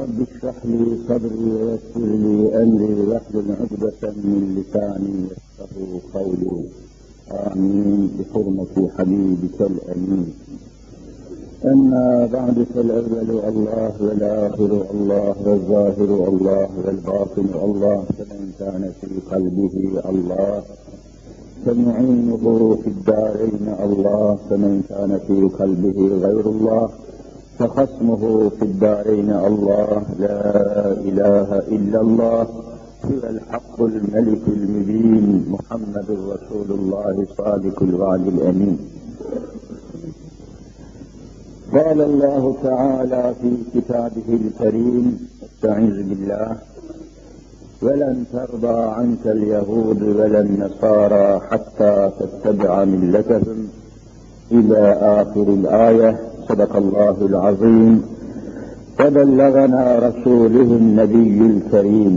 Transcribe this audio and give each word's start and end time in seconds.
رب 0.00 0.18
اشرح 0.28 0.54
لي 0.64 0.96
صدري 1.08 1.44
ويسر 1.52 2.06
لي 2.24 2.62
أمري 2.62 2.94
واحلل 3.10 3.48
عقدة 3.60 4.12
من 4.24 4.42
لساني 4.56 5.16
يفقهوا 5.30 6.00
قولي. 6.14 6.64
آمين. 7.30 8.10
بحرمة 8.18 8.74
حبيبك 8.98 9.58
الأمين. 9.60 10.34
أما 11.64 12.28
بعد 12.32 12.66
فالأول 12.74 13.30
الله 13.48 13.92
والآخر 14.00 14.72
الله 14.94 15.34
والظاهر 15.46 16.28
الله 16.28 16.68
والباطن 16.84 17.48
الله 17.64 18.04
فمن 18.18 18.52
كان 18.58 18.92
في 19.00 19.34
قلبه 19.34 19.74
الله 20.10 20.62
فمعينه 21.66 22.78
في 22.82 22.88
الدارين 22.90 23.66
الله 23.84 24.38
فمن 24.50 24.82
كان 24.88 25.20
في 25.26 25.36
قلبه 25.58 25.98
غير 26.26 26.48
الله. 26.50 26.88
فخصمه 27.60 28.48
في 28.48 28.62
الدارين. 28.62 29.30
الله 29.30 30.02
لا 30.18 30.92
إله 30.92 31.58
إلا 31.58 32.00
الله. 32.00 32.42
هو 33.04 33.22
الحق 33.30 33.80
الملك 33.80 34.42
المبين. 34.48 35.44
محمد 35.48 36.08
رسول 36.10 36.78
الله 36.78 37.26
صادق 37.38 37.82
الوعد 37.82 38.26
الأمين. 38.26 38.78
قال 41.72 42.00
الله 42.00 42.56
تعالى 42.62 43.34
في 43.42 43.80
كتابه 43.80 44.28
الكريم 44.28 45.28
استعيذ 45.44 46.08
بالله. 46.08 46.56
ولن 47.82 48.24
ترضى 48.32 48.82
عنك 48.82 49.26
اليهود 49.26 50.02
ولا 50.02 50.40
النصارى 50.40 51.40
حتى 51.40 52.10
تتبع 52.20 52.84
ملتهم. 52.84 53.68
إلى 54.52 54.92
آخر 55.02 55.42
الآية. 55.42 56.29
صدق 56.49 56.75
الله 56.75 57.17
العظيم 57.29 57.93
وبلغنا 58.99 59.83
رسوله 60.07 60.69
النبي 60.81 61.39
الكريم 61.53 62.15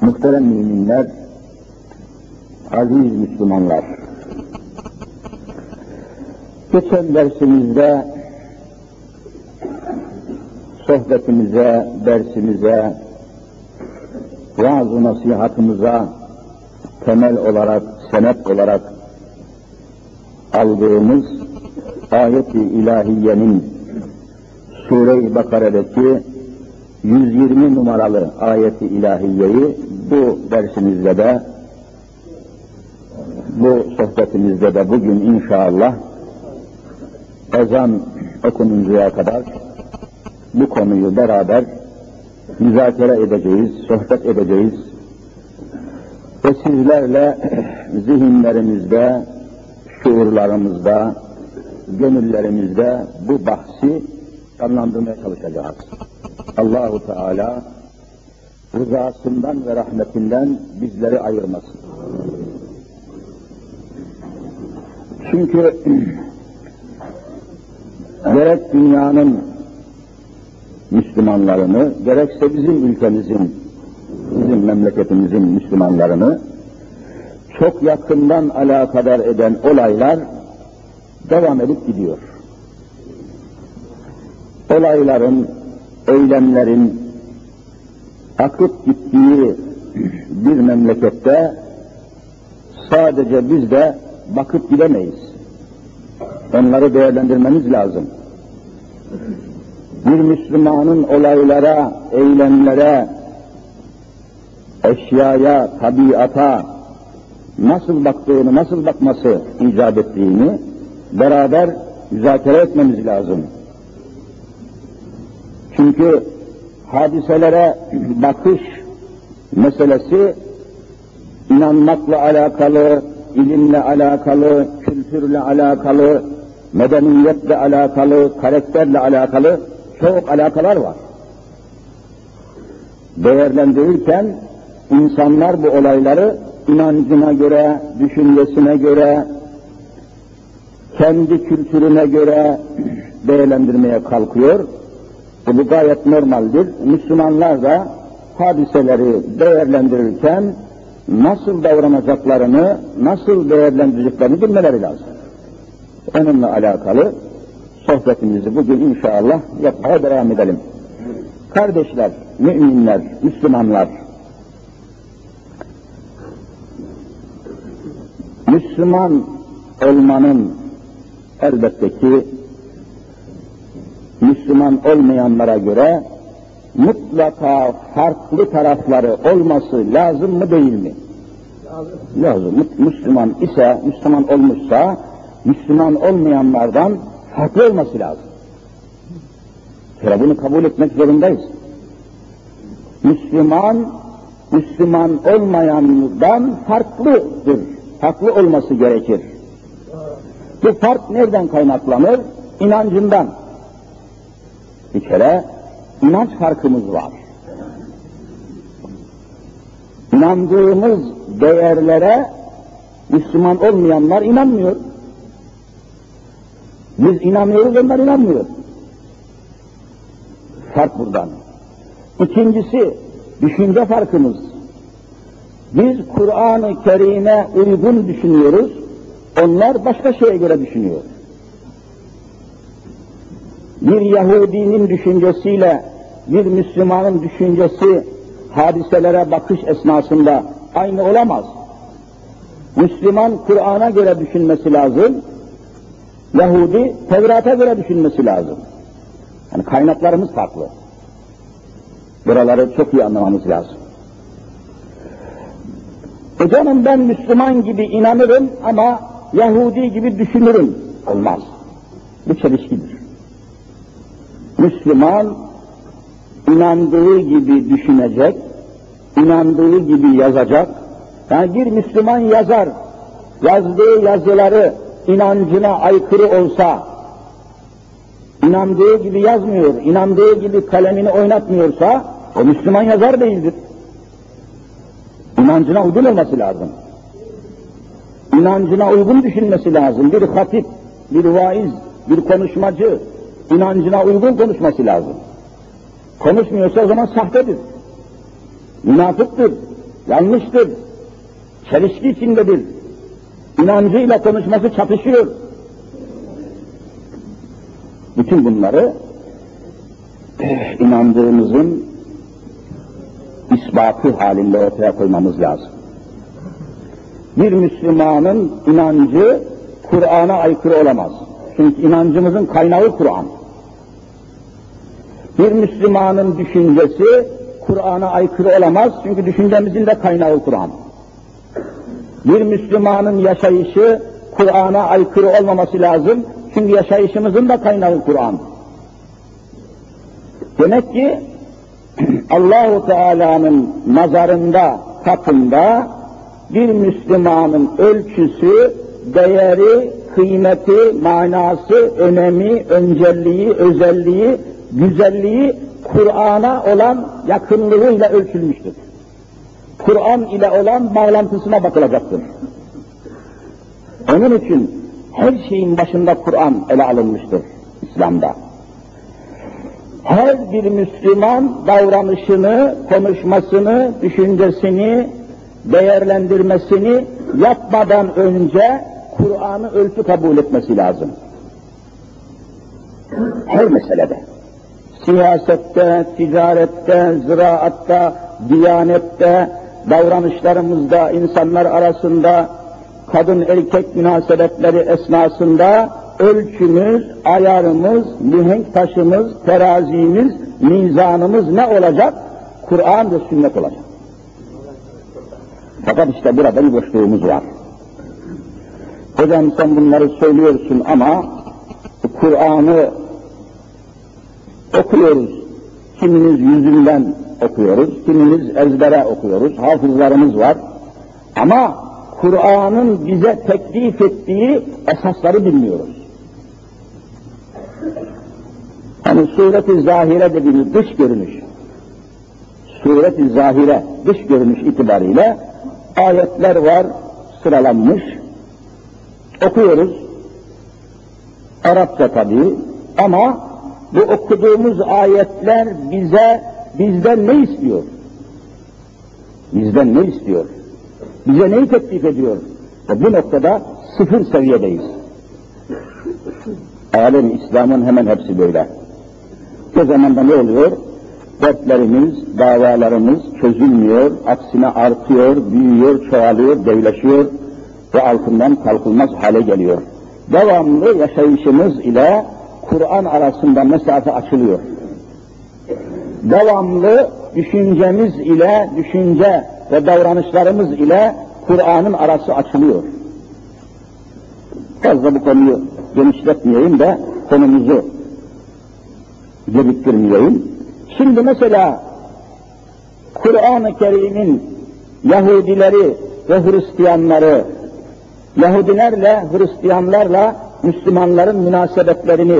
Muhterem 0.00 0.44
müminler, 0.44 1.06
aziz 2.70 3.12
Müslümanlar, 3.12 3.84
geçen 6.72 7.14
dersimizde 7.14 8.04
sohbetimize, 10.86 11.88
dersimize, 12.06 12.96
vaaz-ı 14.58 15.04
nasihatımıza 15.04 16.08
temel 17.04 17.36
olarak, 17.36 17.82
senet 18.10 18.46
olarak 18.46 18.80
aldığımız 20.52 21.24
ayet-i 22.13 22.61
ilahiyenin 22.61 23.63
Sure-i 24.89 25.35
Bakara'daki 25.35 26.23
120 27.03 27.75
numaralı 27.75 28.33
ayeti 28.39 28.85
ilahiyeyi 28.85 29.77
bu 30.11 30.39
dersimizde 30.51 31.17
de 31.17 31.41
bu 33.59 33.85
sohbetimizde 33.97 34.75
de 34.75 34.89
bugün 34.89 35.19
inşallah 35.21 35.95
ezan 37.59 37.91
okununcaya 38.47 39.09
kadar 39.09 39.43
bu 40.53 40.69
konuyu 40.69 41.17
beraber 41.17 41.63
müzakere 42.59 43.23
edeceğiz, 43.23 43.71
sohbet 43.87 44.25
edeceğiz. 44.25 44.73
Ve 46.45 46.53
sizlerle 46.63 47.37
zihinlerimizde, 48.05 49.25
şuurlarımızda, 50.03 51.15
gönüllerimizde 51.87 53.05
bu 53.27 53.45
bahsi 53.45 54.03
canlandırmaya 54.59 55.15
çalışacağız. 55.15 55.75
Allahu 56.57 57.05
Teala 57.05 57.63
rızasından 58.75 59.65
ve 59.65 59.75
rahmetinden 59.75 60.59
bizleri 60.81 61.19
ayırmasın. 61.19 61.75
Çünkü 65.31 65.77
gerek 68.23 68.73
dünyanın 68.73 69.39
Müslümanlarını, 70.91 71.93
gerekse 72.05 72.53
bizim 72.53 72.87
ülkemizin, 72.87 73.55
bizim 74.31 74.65
memleketimizin 74.65 75.47
Müslümanlarını 75.47 76.39
çok 77.59 77.83
yakından 77.83 78.49
alakadar 78.49 79.19
eden 79.19 79.57
olaylar 79.63 80.19
devam 81.29 81.61
edip 81.61 81.87
gidiyor. 81.87 82.17
Olayların, 84.71 85.47
eylemlerin 86.07 87.01
akıp 88.39 88.85
gittiği 88.85 89.55
bir 90.29 90.59
memlekette 90.59 91.53
sadece 92.89 93.49
biz 93.49 93.71
de 93.71 93.97
bakıp 94.35 94.69
gidemeyiz. 94.69 95.19
Onları 96.53 96.93
değerlendirmemiz 96.93 97.71
lazım. 97.71 98.07
Bir 100.05 100.19
Müslümanın 100.19 101.03
olaylara, 101.03 101.93
eylemlere, 102.11 103.09
eşyaya, 104.83 105.69
tabiata 105.79 106.65
nasıl 107.59 108.05
baktığını, 108.05 108.55
nasıl 108.55 108.85
bakması 108.85 109.41
icap 109.59 109.97
ettiğini 109.97 110.59
beraber 111.19 111.69
müzakere 112.11 112.57
etmemiz 112.57 113.05
lazım. 113.05 113.43
Çünkü 115.75 116.23
hadiselere 116.87 117.77
bakış 118.21 118.61
meselesi 119.55 120.35
inanmakla 121.49 122.21
alakalı, 122.21 123.01
ilimle 123.35 123.81
alakalı, 123.81 124.67
kültürle 124.85 125.39
alakalı, 125.39 126.23
medeniyetle 126.73 127.57
alakalı, 127.57 128.41
karakterle 128.41 128.99
alakalı 128.99 129.59
çok 129.99 130.29
alakalar 130.29 130.75
var. 130.75 130.95
Değerlendirirken 133.17 134.35
insanlar 134.91 135.63
bu 135.63 135.67
olayları 135.67 136.37
inancına 136.67 137.33
göre, 137.33 137.81
düşüncesine 137.99 138.77
göre, 138.77 139.25
kendi 140.97 141.43
kültürüne 141.43 142.05
göre 142.05 142.59
değerlendirmeye 143.27 144.03
kalkıyor. 144.03 144.67
Bu 145.47 145.67
gayet 145.67 146.05
normaldir. 146.05 146.67
Müslümanlar 146.85 147.61
da 147.61 147.87
hadiseleri 148.37 149.39
değerlendirirken 149.39 150.55
nasıl 151.07 151.63
davranacaklarını, 151.63 152.77
nasıl 153.01 153.49
değerlendireceklerini 153.49 154.41
bilmeleri 154.41 154.81
lazım. 154.81 155.07
Onunla 156.19 156.53
alakalı 156.53 157.13
sohbetimizi 157.85 158.55
bugün 158.55 158.79
inşallah 158.79 159.39
yapmaya 159.61 160.03
devam 160.03 160.31
edelim. 160.31 160.59
Kardeşler, 161.53 162.11
müminler, 162.39 163.01
Müslümanlar, 163.23 163.89
Müslüman 168.47 169.23
olmanın 169.85 170.62
elbette 171.41 171.89
ki 171.89 172.27
Müslüman 174.21 174.79
olmayanlara 174.85 175.57
göre 175.57 176.03
mutlaka 176.75 177.71
farklı 177.95 178.51
tarafları 178.51 179.17
olması 179.33 179.93
lazım 179.93 180.37
mı 180.37 180.51
değil 180.51 180.73
mi? 180.73 180.93
Lazım. 182.21 182.67
Müslüman 182.77 183.35
ise, 183.41 183.81
Müslüman 183.85 184.27
olmuşsa, 184.33 184.97
Müslüman 185.45 185.95
olmayanlardan 185.95 186.97
farklı 187.35 187.67
olması 187.67 187.99
lazım. 187.99 188.23
Sonra 190.01 190.19
bunu 190.19 190.37
kabul 190.37 190.63
etmek 190.63 190.93
zorundayız. 190.93 191.41
Müslüman, 193.03 193.93
Müslüman 194.51 195.19
olmayandan 195.25 196.55
farklıdır. 196.67 197.59
Farklı 198.01 198.33
olması 198.33 198.73
gerekir. 198.73 199.21
Bu 200.63 200.73
fark 200.73 201.09
nereden 201.09 201.47
kaynaklanır? 201.47 202.19
İnancından. 202.59 203.29
Bir 204.93 204.99
kere 204.99 205.43
inanç 206.01 206.29
farkımız 206.39 206.93
var. 206.93 207.11
İnandığımız 210.13 210.99
değerlere 211.41 212.25
Müslüman 213.09 213.63
olmayanlar 213.63 214.21
inanmıyor. 214.21 214.75
Biz 216.97 217.21
inanıyoruz, 217.21 217.77
onlar 217.77 217.99
inanmıyor. 217.99 218.45
Fark 220.75 220.99
buradan. 220.99 221.29
İkincisi, 222.19 222.97
düşünce 223.41 223.85
farkımız. 223.85 224.35
Biz 225.73 225.97
Kur'an-ı 226.15 226.83
Kerim'e 226.83 227.47
uygun 227.55 228.07
düşünüyoruz, 228.07 228.82
onlar 229.41 229.85
başka 229.85 230.13
şeye 230.13 230.37
göre 230.37 230.61
düşünüyor. 230.61 231.01
Bir 233.81 234.01
Yahudinin 234.01 234.89
düşüncesiyle 234.89 235.85
bir 236.27 236.45
Müslümanın 236.45 237.21
düşüncesi 237.23 238.07
hadiselere 238.51 239.31
bakış 239.31 239.59
esnasında 239.67 240.43
aynı 240.75 241.03
olamaz. 241.03 241.45
Müslüman 242.75 243.37
Kur'an'a 243.37 243.89
göre 243.89 244.19
düşünmesi 244.19 244.73
lazım, 244.73 245.21
Yahudi 246.33 246.95
Tevrat'a 247.09 247.53
göre 247.53 247.77
düşünmesi 247.77 248.25
lazım. 248.25 248.57
Yani 249.51 249.63
kaynaklarımız 249.63 250.31
farklı. 250.31 250.69
Buraları 252.25 252.73
çok 252.77 252.93
iyi 252.93 253.03
anlamamız 253.03 253.47
lazım. 253.47 253.77
E 256.39 256.49
canım 256.49 256.85
ben 256.85 256.99
Müslüman 256.99 257.63
gibi 257.63 257.83
inanırım 257.83 258.49
ama 258.63 258.99
Yahudi 259.33 259.91
gibi 259.91 260.19
düşünürüm. 260.19 260.77
Olmaz. 261.07 261.39
Bu 262.27 262.35
çelişkidir. 262.35 262.97
Müslüman 264.57 265.37
inandığı 266.47 267.19
gibi 267.19 267.69
düşünecek, 267.69 268.35
inandığı 269.17 269.79
gibi 269.79 270.15
yazacak. 270.17 270.69
Yani 271.29 271.53
bir 271.53 271.65
Müslüman 271.71 272.19
yazar, 272.19 272.69
yazdığı 273.41 274.01
yazıları 274.01 274.73
inancına 275.07 275.67
aykırı 275.67 276.41
olsa, 276.41 276.87
inandığı 278.47 279.03
gibi 279.03 279.21
yazmıyor, 279.21 279.73
inandığı 279.81 280.39
gibi 280.39 280.65
kalemini 280.65 281.09
oynatmıyorsa, 281.09 282.05
o 282.35 282.43
Müslüman 282.43 282.83
yazar 282.83 283.19
değildir. 283.19 283.53
İnancına 285.37 285.83
uygun 285.83 286.05
olması 286.05 286.39
lazım. 286.39 286.69
İnancına 288.39 288.89
uygun 288.89 289.23
düşünmesi 289.23 289.73
lazım. 289.73 290.11
Bir 290.11 290.21
hatip, 290.21 290.65
bir 291.11 291.25
vaiz, 291.25 291.71
bir 292.09 292.21
konuşmacı, 292.21 292.99
inancına 293.51 294.03
uygun 294.03 294.37
konuşması 294.37 294.85
lazım. 294.85 295.13
Konuşmuyorsa 296.19 296.81
o 296.81 296.87
zaman 296.87 297.05
sahtedir. 297.05 297.57
Münafıktır, 298.83 299.53
yanlıştır, 300.07 300.69
çelişki 301.69 302.09
içindedir. 302.09 302.61
İnancıyla 303.63 304.21
konuşması 304.21 304.73
çatışıyor. 304.75 305.27
Bütün 308.17 308.45
bunları 308.45 308.93
inandığımızın 310.79 311.85
ispatı 313.55 314.09
halinde 314.09 314.57
ortaya 314.57 314.95
koymamız 314.95 315.39
lazım. 315.39 315.69
Bir 317.37 317.51
Müslümanın 317.51 318.51
inancı 318.67 319.43
Kur'an'a 319.89 320.33
aykırı 320.33 320.81
olamaz. 320.81 321.11
Çünkü 321.57 321.81
inancımızın 321.81 322.45
kaynağı 322.45 322.97
Kur'an. 322.97 323.25
Bir 325.39 325.51
Müslümanın 325.51 326.37
düşüncesi 326.37 327.27
Kur'an'a 327.67 328.07
aykırı 328.07 328.57
olamaz 328.57 328.93
çünkü 329.03 329.25
düşüncemizin 329.25 329.85
de 329.85 329.99
kaynağı 329.99 330.39
Kur'an. 330.39 330.69
Bir 332.25 332.41
Müslümanın 332.41 333.17
yaşayışı 333.17 334.01
Kur'an'a 334.37 334.83
aykırı 334.83 335.29
olmaması 335.29 335.81
lazım 335.81 336.25
çünkü 336.53 336.73
yaşayışımızın 336.73 337.49
da 337.49 337.61
kaynağı 337.61 338.05
Kur'an. 338.05 338.39
Demek 340.59 340.93
ki 340.93 341.19
Allahu 342.29 342.85
Teala'nın 342.85 343.69
nazarında, 343.87 344.79
katında 345.05 345.87
bir 346.49 346.69
Müslümanın 346.69 347.69
ölçüsü, 347.77 348.73
değeri, 349.13 349.91
kıymeti, 350.15 350.93
manası, 351.01 351.75
önemi, 351.97 352.63
öncelliği, 352.69 353.53
özelliği, 353.53 354.37
güzelliği 354.71 355.55
Kur'an'a 355.83 356.63
olan 356.73 357.07
yakınlığıyla 357.27 358.09
ölçülmüştür. 358.09 358.73
Kur'an 359.77 360.21
ile 360.21 360.51
olan 360.51 360.95
bağlantısına 360.95 361.63
bakılacaktır. 361.63 362.21
Onun 364.11 364.37
için 364.37 364.83
her 365.13 365.33
şeyin 365.49 365.77
başında 365.77 366.15
Kur'an 366.15 366.65
ele 366.69 366.83
alınmıştır 366.83 367.41
İslam'da. 367.81 368.35
Her 370.03 370.51
bir 370.51 370.63
Müslüman 370.63 371.67
davranışını, 371.67 372.75
konuşmasını, 372.89 373.91
düşüncesini, 374.01 375.09
değerlendirmesini 375.65 377.05
yapmadan 377.37 378.15
önce 378.15 378.81
Kur'an'ı 379.17 379.71
ölçü 379.71 380.03
kabul 380.03 380.37
etmesi 380.37 380.77
lazım. 380.77 381.11
Her 383.47 383.65
meselede. 383.65 384.19
Siyasette, 385.05 386.05
ticarette, 386.17 387.13
ziraatta, 387.27 388.13
diyanette, 388.49 389.49
davranışlarımızda, 389.89 391.11
insanlar 391.11 391.65
arasında, 391.65 392.49
kadın 393.11 393.41
erkek 393.41 393.95
münasebetleri 393.95 394.77
esnasında 394.77 395.89
ölçümüz, 396.19 397.07
ayarımız, 397.25 398.05
mihenk 398.21 398.73
taşımız, 398.73 399.43
terazimiz, 399.45 400.33
mizanımız 400.61 401.47
ne 401.47 401.67
olacak? 401.67 402.13
Kur'an 402.61 403.11
ve 403.11 403.15
sünnet 403.29 403.57
olacak. 403.57 403.82
Fakat 405.85 406.09
işte 406.15 406.37
burada 406.37 406.63
bir 406.63 406.73
boşluğumuz 406.73 407.23
var. 407.23 407.43
Hocam 409.17 409.51
sen 409.57 409.75
bunları 409.75 410.09
söylüyorsun 410.09 410.83
ama 410.85 411.23
Kur'an'ı 412.19 412.91
okuyoruz. 414.79 415.29
Kimimiz 415.99 416.39
yüzünden 416.39 417.15
okuyoruz, 417.41 417.89
kimimiz 418.05 418.57
ezbere 418.57 419.05
okuyoruz, 419.05 419.57
hafızlarımız 419.57 420.37
var. 420.37 420.57
Ama 421.35 421.75
Kur'an'ın 422.21 423.07
bize 423.07 423.39
teklif 423.47 424.01
ettiği 424.01 424.61
esasları 424.87 425.45
bilmiyoruz. 425.45 426.03
Hani 429.03 429.27
suret-i 429.27 429.81
zahire 429.81 430.33
dediğimiz 430.33 430.73
dış 430.73 430.95
görünüş, 430.95 431.31
suret-i 432.83 433.29
zahire 433.29 433.83
dış 434.05 434.17
görünüş 434.17 434.59
itibariyle 434.59 435.37
ayetler 435.95 436.55
var 436.55 436.85
sıralanmış, 437.43 438.03
okuyoruz, 439.47 440.03
Arapça 441.63 442.07
tabii 442.07 442.55
ama 442.97 443.47
bu 443.93 443.99
okuduğumuz 443.99 444.81
ayetler 444.81 445.67
bize 445.91 446.43
bizden 446.79 447.27
ne 447.27 447.43
istiyor? 447.43 447.83
Bizden 449.53 449.95
ne 449.95 450.05
istiyor? 450.05 450.45
Bize 451.27 451.51
neyi 451.51 451.67
teklif 451.67 452.05
ediyor? 452.05 452.37
Ve 452.89 453.05
bu 453.05 453.11
noktada 453.11 453.61
sıfır 453.97 454.25
seviyedeyiz. 454.25 454.83
Alem 456.93 457.35
İslam'ın 457.35 457.85
hemen 457.85 458.05
hepsi 458.05 458.39
böyle. 458.39 458.69
O 459.81 459.85
zaman 459.85 460.15
da 460.15 460.23
ne 460.23 460.33
oluyor? 460.33 460.71
Dertlerimiz, 461.43 462.37
davalarımız 462.37 463.19
çözülmüyor, 463.41 464.11
aksine 464.27 464.67
artıyor, 464.67 465.37
büyüyor, 465.51 466.09
çoğalıyor, 466.09 466.65
devleşiyor 466.65 467.25
ve 467.93 468.01
altından 468.01 468.55
kalkılmaz 468.55 469.09
hale 469.09 469.41
geliyor. 469.41 469.77
Devamlı 470.31 470.97
yaşayışımız 470.97 471.79
ile 471.79 472.25
Kur'an 472.61 473.05
arasında 473.05 473.63
mesafe 473.63 474.11
açılıyor. 474.11 474.59
Devamlı 476.23 477.09
düşüncemiz 477.35 478.13
ile, 478.19 478.69
düşünce 478.77 479.43
ve 479.71 479.85
davranışlarımız 479.85 480.71
ile 480.71 481.15
Kur'an'ın 481.47 481.93
arası 481.93 482.35
açılıyor. 482.35 482.83
Fazla 484.81 485.15
bu 485.15 485.23
konuyu 485.23 485.61
genişletmeyeyim 485.95 486.79
de 486.79 486.99
konumuzu 487.29 487.85
geciktirmeyeyim. 489.53 490.52
Şimdi 490.97 491.21
mesela 491.21 491.83
Kur'an-ı 493.13 493.77
Kerim'in 493.77 494.43
Yahudileri 495.03 495.97
ve 496.29 496.43
Hristiyanları, 496.43 497.45
Yahudilerle, 498.37 499.23
Hristiyanlarla 499.31 500.35
Müslümanların 500.63 501.35
münasebetlerini 501.35 502.39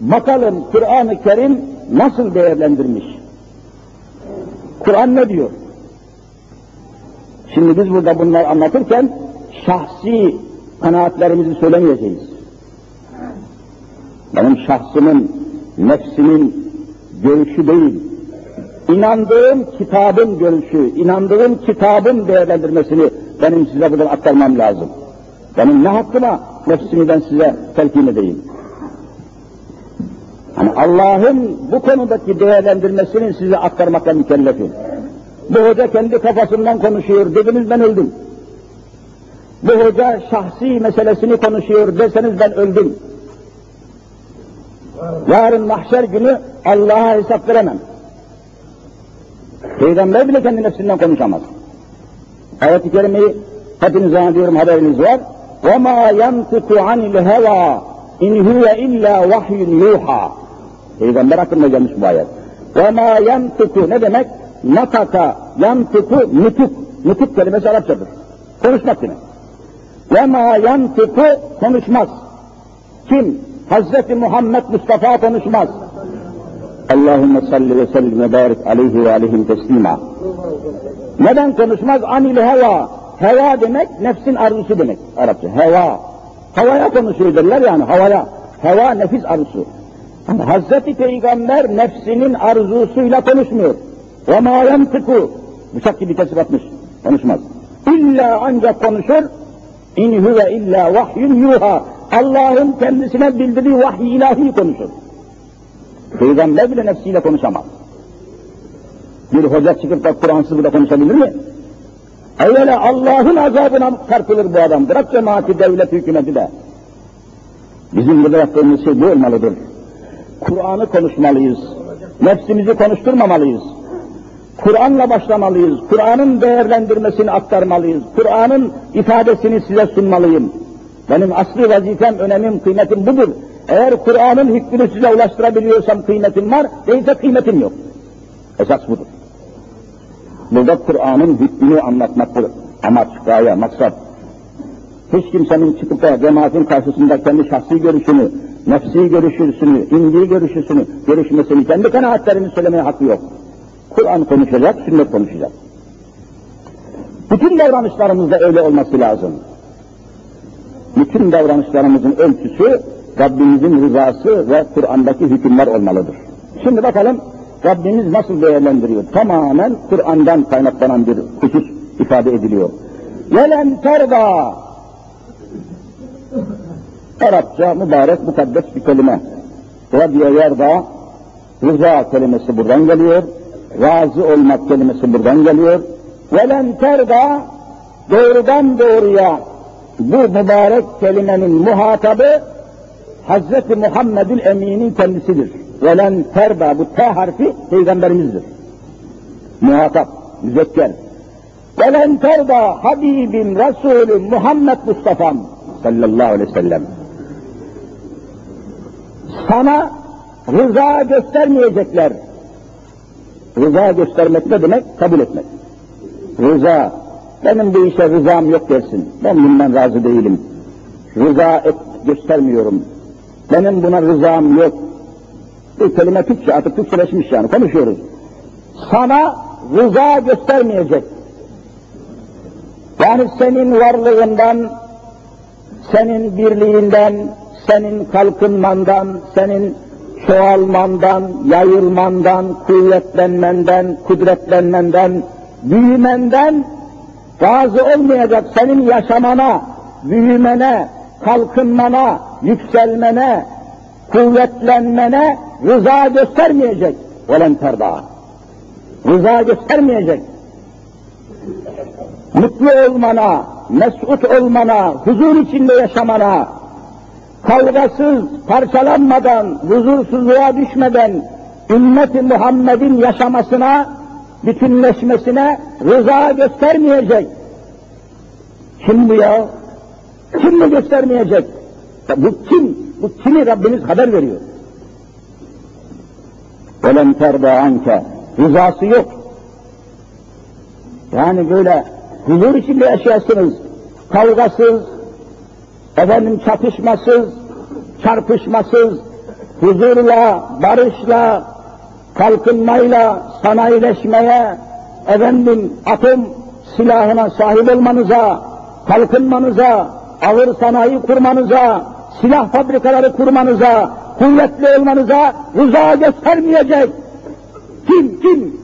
bakalım 0.00 0.64
Kur'an-ı 0.72 1.22
Kerim 1.22 1.60
nasıl 1.92 2.34
değerlendirmiş? 2.34 3.04
Kur'an 4.80 5.16
ne 5.16 5.28
diyor? 5.28 5.50
Şimdi 7.54 7.78
biz 7.78 7.90
burada 7.90 8.18
bunları 8.18 8.48
anlatırken 8.48 9.18
şahsi 9.66 10.36
kanaatlerimizi 10.80 11.54
söylemeyeceğiz. 11.54 12.22
Benim 14.36 14.58
şahsımın, 14.58 15.32
nefsimin 15.78 16.65
görüşü 17.22 17.66
değil, 17.66 18.00
inandığım 18.88 19.64
kitabın 19.78 20.38
görüşü, 20.38 20.78
inandığım 20.96 21.58
kitabın 21.66 22.28
değerlendirmesini 22.28 23.10
benim 23.42 23.66
size 23.66 23.92
buradan 23.92 24.06
aktarmam 24.06 24.58
lazım. 24.58 24.88
Benim 25.56 25.84
ne 25.84 25.88
hakkıma 25.88 26.40
nefsimi 26.66 27.08
ben 27.08 27.22
size 27.28 27.56
telkin 27.76 28.06
edeyim. 28.06 28.42
Hani 30.54 30.70
Allah'ın 30.70 31.56
bu 31.72 31.80
konudaki 31.80 32.40
değerlendirmesini 32.40 33.34
size 33.34 33.56
aktarmakla 33.56 34.12
mükellefim. 34.12 34.72
Bu 35.50 35.58
hoca 35.58 35.86
kendi 35.86 36.18
kafasından 36.18 36.78
konuşuyor, 36.78 37.34
dediniz 37.34 37.70
ben 37.70 37.80
öldüm. 37.80 38.10
Bu 39.62 39.72
hoca 39.72 40.20
şahsi 40.30 40.80
meselesini 40.80 41.36
konuşuyor 41.36 41.98
deseniz 41.98 42.40
ben 42.40 42.54
öldüm. 42.54 42.96
Yarın 45.27 45.67
mahşer 45.67 46.03
günü 46.03 46.39
Allah'a 46.65 47.13
hesap 47.13 47.49
veremem. 47.49 47.77
Peygamber 49.79 50.27
bile 50.27 50.43
kendi 50.43 50.63
nefsinden 50.63 50.97
konuşamaz. 50.97 51.41
Ayet-i 52.61 52.91
Kerime'yi 52.91 53.37
hepiniz 53.79 54.11
zannediyorum 54.11 54.55
haberiniz 54.55 54.99
var. 54.99 55.19
وَمَا 55.63 55.97
يَنْتِقُ 56.21 56.69
عَنِ 56.87 56.99
الْهَوَى 57.11 57.79
اِنْ 58.25 58.33
هُوَ 58.47 58.63
اِلَّا 58.85 59.15
وَحْيٌ 59.31 59.59
يُوحَى 59.83 60.29
Peygamber 60.99 61.37
hakkında 61.37 61.67
gelmiş 61.67 61.91
bu 61.97 62.05
ayet. 62.05 62.27
وَمَا 62.75 63.19
يَنْتِقُ 63.19 63.89
ne 63.89 64.01
demek? 64.01 64.27
Nataka, 64.63 65.35
yantıku, 65.59 66.15
nutuk. 66.15 66.71
Nutuk 67.05 67.35
kelimesi 67.35 67.69
Arapçadır. 67.69 68.07
Konuşmak 68.63 69.01
demek. 69.01 69.17
وَمَا 70.11 70.59
يَنْتِقُ 70.59 71.39
konuşmaz. 71.59 72.07
Kim? 73.09 73.41
Hazreti 73.68 74.14
Muhammed 74.14 74.62
Mustafa 74.72 75.18
konuşmaz. 75.18 75.68
Allahümme 76.94 77.40
salli 77.40 77.76
ve 77.76 77.86
sellim 77.86 78.20
ve 78.20 78.32
barik 78.32 78.66
aleyhi 78.66 79.04
ve 79.04 79.12
aleyhim 79.12 79.44
teslima. 79.44 80.00
Neden 81.20 81.56
konuşmaz? 81.56 82.02
Anil 82.04 82.36
heva. 82.36 82.88
Heva 83.18 83.60
demek 83.60 84.00
nefsin 84.00 84.34
arzusu 84.34 84.78
demek 84.78 84.98
Arapça. 85.16 85.48
Heva. 85.48 86.00
Havaya 86.54 86.90
konuşuyor 86.90 87.34
derler 87.34 87.62
yani 87.62 87.84
havaya. 87.84 88.26
Heva 88.62 88.90
nefis 88.90 89.24
arzusu. 89.24 89.64
Ama 90.28 90.48
Hazreti 90.48 90.94
Peygamber 90.94 91.76
nefsinin 91.76 92.34
arzusuyla 92.34 93.20
konuşmuyor. 93.20 93.74
Ve 94.28 94.40
ma 94.40 94.50
yantıku. 94.50 95.30
Bıçak 95.74 96.00
gibi 96.00 96.16
kesip 96.16 96.38
atmış. 96.38 96.62
Konuşmaz. 97.04 97.40
İlla 97.86 98.40
ancak 98.42 98.80
konuşur. 98.80 99.22
İn 99.96 100.24
huve 100.24 100.52
illa 100.52 100.94
vahyun 100.94 101.34
yuha. 101.34 101.82
Allah'ın 102.18 102.72
kendisine 102.72 103.38
bildirdiği 103.38 103.78
vahiy 103.78 104.16
ilahi 104.16 104.52
konuşur. 104.52 104.88
Peygamber 106.18 106.72
bile 106.72 106.86
nefsiyle 106.86 107.20
konuşamaz. 107.20 107.64
Bir 109.32 109.44
hoca 109.44 109.74
çıkıp 109.74 110.04
da 110.04 110.12
Kur'ansız 110.12 110.58
bile 110.58 110.70
konuşabilir 110.70 111.14
mi? 111.14 111.32
Evvela 112.40 112.80
Allah'ın 112.80 113.36
azabına 113.36 113.90
çarpılır 114.10 114.54
bu 114.54 114.58
adam. 114.58 114.88
Bırak 114.88 115.12
cemaati, 115.12 115.58
devlet, 115.58 115.92
hükümeti 115.92 116.34
de. 116.34 116.48
Bizim 117.92 118.24
burada 118.24 118.36
yaptığımız 118.36 118.84
şey 118.84 119.00
bu 119.00 119.06
olmalıdır. 119.06 119.52
Kur'an'ı 120.40 120.86
konuşmalıyız. 120.86 121.58
Nefsimizi 122.22 122.74
konuşturmamalıyız. 122.74 123.62
Kur'an'la 124.56 125.10
başlamalıyız. 125.10 125.78
Kur'an'ın 125.90 126.40
değerlendirmesini 126.40 127.30
aktarmalıyız. 127.30 128.02
Kur'an'ın 128.16 128.72
ifadesini 128.94 129.60
size 129.60 129.86
sunmalıyım. 129.86 130.52
Benim 131.10 131.32
asli 131.32 131.68
vazifem, 131.68 132.18
önemim, 132.18 132.60
kıymetim 132.60 133.06
budur. 133.06 133.28
Eğer 133.68 133.96
Kur'an'ın 134.04 134.54
hükmünü 134.54 134.90
size 134.94 135.14
ulaştırabiliyorsam 135.14 136.02
kıymetim 136.02 136.52
var, 136.52 136.66
değilse 136.86 137.14
kıymetim 137.14 137.60
yok. 137.60 137.72
Esas 138.58 138.88
budur. 138.88 139.06
Burada 140.50 140.78
Kur'an'ın 140.78 141.36
hükmünü 141.36 141.80
anlatmaktır. 141.80 142.46
Amaç, 142.82 143.08
gaye, 143.26 143.54
maksat. 143.54 143.92
Hiç 145.12 145.30
kimsenin 145.32 145.72
çıkıp 145.72 146.02
da 146.02 146.20
cemaatin 146.20 146.64
karşısında 146.64 147.22
kendi 147.22 147.48
şahsi 147.48 147.80
görüşünü, 147.80 148.30
nefsi 148.66 149.08
görüşüsünü, 149.08 149.86
indiği 149.90 150.28
görüşüsünü, 150.28 150.86
görüşmesini, 151.06 151.66
kendi 151.66 151.90
kanaatlerini 151.90 152.50
söylemeye 152.50 152.82
hakkı 152.82 153.04
yok. 153.04 153.20
Kur'an 153.90 154.24
konuşacak, 154.24 154.76
sünnet 154.84 155.10
konuşacak. 155.10 155.50
Bütün 157.30 157.58
davranışlarımızda 157.58 158.38
öyle 158.38 158.60
olması 158.60 159.00
lazım. 159.00 159.32
Bütün 160.96 161.32
davranışlarımızın 161.32 162.16
ölçüsü 162.18 162.82
Rabbimizin 163.18 163.82
rızası 163.82 164.50
ve 164.50 164.64
Kur'an'daki 164.74 165.24
hükümler 165.24 165.66
olmalıdır. 165.66 166.16
Şimdi 166.64 166.82
bakalım 166.82 167.20
Rabbimiz 167.64 168.12
nasıl 168.12 168.42
değerlendiriyor? 168.42 169.04
Tamamen 169.12 169.76
Kur'an'dan 169.90 170.42
kaynaklanan 170.44 171.06
bir 171.06 171.18
husus 171.40 171.70
ifade 172.00 172.30
ediliyor. 172.30 172.70
Velen 173.30 173.80
terda 173.80 174.54
Arapça 177.20 177.74
mübarek 177.74 178.22
mukaddes 178.22 178.64
bir 178.76 178.80
kelime. 178.80 179.20
Radiye 179.94 180.30
yerda 180.30 180.84
rıza 181.64 182.10
kelimesi 182.10 182.56
buradan 182.56 182.86
geliyor. 182.86 183.22
Razı 183.80 184.24
olmak 184.24 184.68
kelimesi 184.68 185.12
buradan 185.12 185.44
geliyor. 185.44 185.80
Velen 186.32 186.78
terda 186.78 187.40
doğrudan 188.10 188.78
doğruya 188.78 189.40
bu 189.98 190.16
mübarek 190.16 190.84
kelimenin 191.00 191.50
muhatabı 191.50 192.42
Hazreti 193.26 193.76
Muhammed'in 193.76 194.38
Emin'in 194.38 194.90
kendisidir. 194.90 195.50
Velen 195.82 196.24
terda 196.34 196.78
bu 196.78 196.94
T 196.96 197.02
harfi 197.02 197.52
peygamberimizdir. 197.70 198.42
Muhatap, 199.60 200.08
müzekker. 200.42 200.90
Velen 201.78 202.16
terda 202.16 202.84
Habibim, 202.84 203.56
Resulüm, 203.56 204.22
Muhammed 204.22 204.78
Mustafa'm 204.86 205.46
sallallahu 205.82 206.32
aleyhi 206.32 206.50
ve 206.50 206.54
sellem. 206.54 206.82
Sana 209.48 209.90
rıza 210.52 211.02
göstermeyecekler. 211.02 212.12
Rıza 213.58 213.92
göstermek 213.92 214.46
ne 214.46 214.62
demek? 214.62 214.98
Kabul 214.98 215.20
etmek. 215.20 215.44
Rıza, 216.40 216.92
benim 217.46 217.74
bu 217.74 217.86
işe 217.86 218.08
rızam 218.08 218.50
yok 218.50 218.70
dersin. 218.70 219.08
Ben 219.24 219.36
bundan 219.36 219.74
razı 219.74 220.04
değilim. 220.04 220.40
Rıza 221.16 221.56
et, 221.56 221.74
göstermiyorum. 222.04 222.82
Benim 223.52 223.82
buna 223.82 224.02
rızam 224.02 224.58
yok. 224.58 224.74
Bu 225.80 225.94
kelime 225.94 226.22
Türkçe, 226.22 226.54
artık 226.54 226.76
Türkçeleşmiş 226.76 227.32
yani, 227.32 227.48
konuşuyoruz. 227.48 227.98
Sana 228.90 229.36
rıza 229.76 230.18
göstermeyecek. 230.18 231.04
Yani 233.04 233.28
senin 233.38 233.72
varlığından, 233.72 234.70
senin 235.92 236.38
birliğinden, 236.38 237.14
senin 237.66 238.04
kalkınmandan, 238.04 239.08
senin 239.34 239.74
çoğalmandan, 240.26 241.22
yayılmandan, 241.46 242.46
kuvvetlenmenden, 242.66 243.98
kudretlenmenden, 244.06 245.22
büyümenden 245.62 246.64
razı 247.42 247.84
olmayacak 247.84 248.44
senin 248.58 248.82
yaşamana, 248.82 249.60
büyümene, 250.02 250.88
kalkınmana, 251.24 252.18
yükselmene, 252.42 253.46
kuvvetlenmene 254.12 255.38
rıza 255.66 256.08
göstermeyecek. 256.08 256.96
Velen 257.28 257.54
terda. 257.54 258.04
Rıza 259.08 259.42
göstermeyecek. 259.42 260.20
Mutlu 262.34 262.70
olmana, 262.88 263.42
mesut 263.68 264.24
olmana, 264.24 264.88
huzur 264.88 265.36
içinde 265.36 265.74
yaşamana, 265.74 266.48
kavgasız, 267.42 268.24
parçalanmadan, 268.48 269.58
huzursuzluğa 269.68 270.56
düşmeden, 270.56 271.22
ümmeti 271.70 272.22
Muhammed'in 272.22 272.94
yaşamasına, 272.94 273.86
bütünleşmesine 274.46 275.60
rıza 275.84 276.32
göstermeyecek. 276.32 277.28
Kim 278.86 279.08
bu 279.08 279.14
ya? 279.14 279.46
Kim 280.40 280.58
mi 280.58 280.70
göstermeyecek? 280.70 281.44
Ya 282.08 282.16
bu 282.16 282.44
kim? 282.48 282.76
Bu 283.02 283.16
kimi 283.22 283.46
Rabbimiz 283.46 283.82
haber 283.82 284.12
veriyor? 284.12 284.40
Ölen 286.82 287.12
terda 287.12 287.52
anke. 287.52 288.02
Rızası 288.38 288.86
yok. 288.86 289.12
Yani 291.12 291.50
böyle 291.50 291.84
huzur 292.26 292.54
içinde 292.54 292.84
yaşayasınız. 292.84 293.54
Kavgasız, 294.12 294.82
efendim 295.96 296.40
çatışmasız, 296.44 297.28
çarpışmasız, 298.02 299.00
huzurla, 299.60 300.48
barışla, 300.62 301.55
kalkınmayla, 302.18 303.22
sanayileşmeye, 303.42 304.56
efendim 305.08 305.72
atom 305.86 306.20
silahına 306.76 307.30
sahip 307.30 307.76
olmanıza, 307.76 308.40
kalkınmanıza, 308.88 309.90
ağır 310.22 310.54
sanayi 310.60 311.00
kurmanıza, 311.00 311.84
silah 312.20 312.52
fabrikaları 312.52 313.12
kurmanıza, 313.12 313.90
kuvvetli 314.18 314.78
olmanıza 314.78 315.32
rıza 315.56 315.94
göstermeyecek. 315.94 316.90
Kim, 317.86 318.20
kim? 318.20 318.60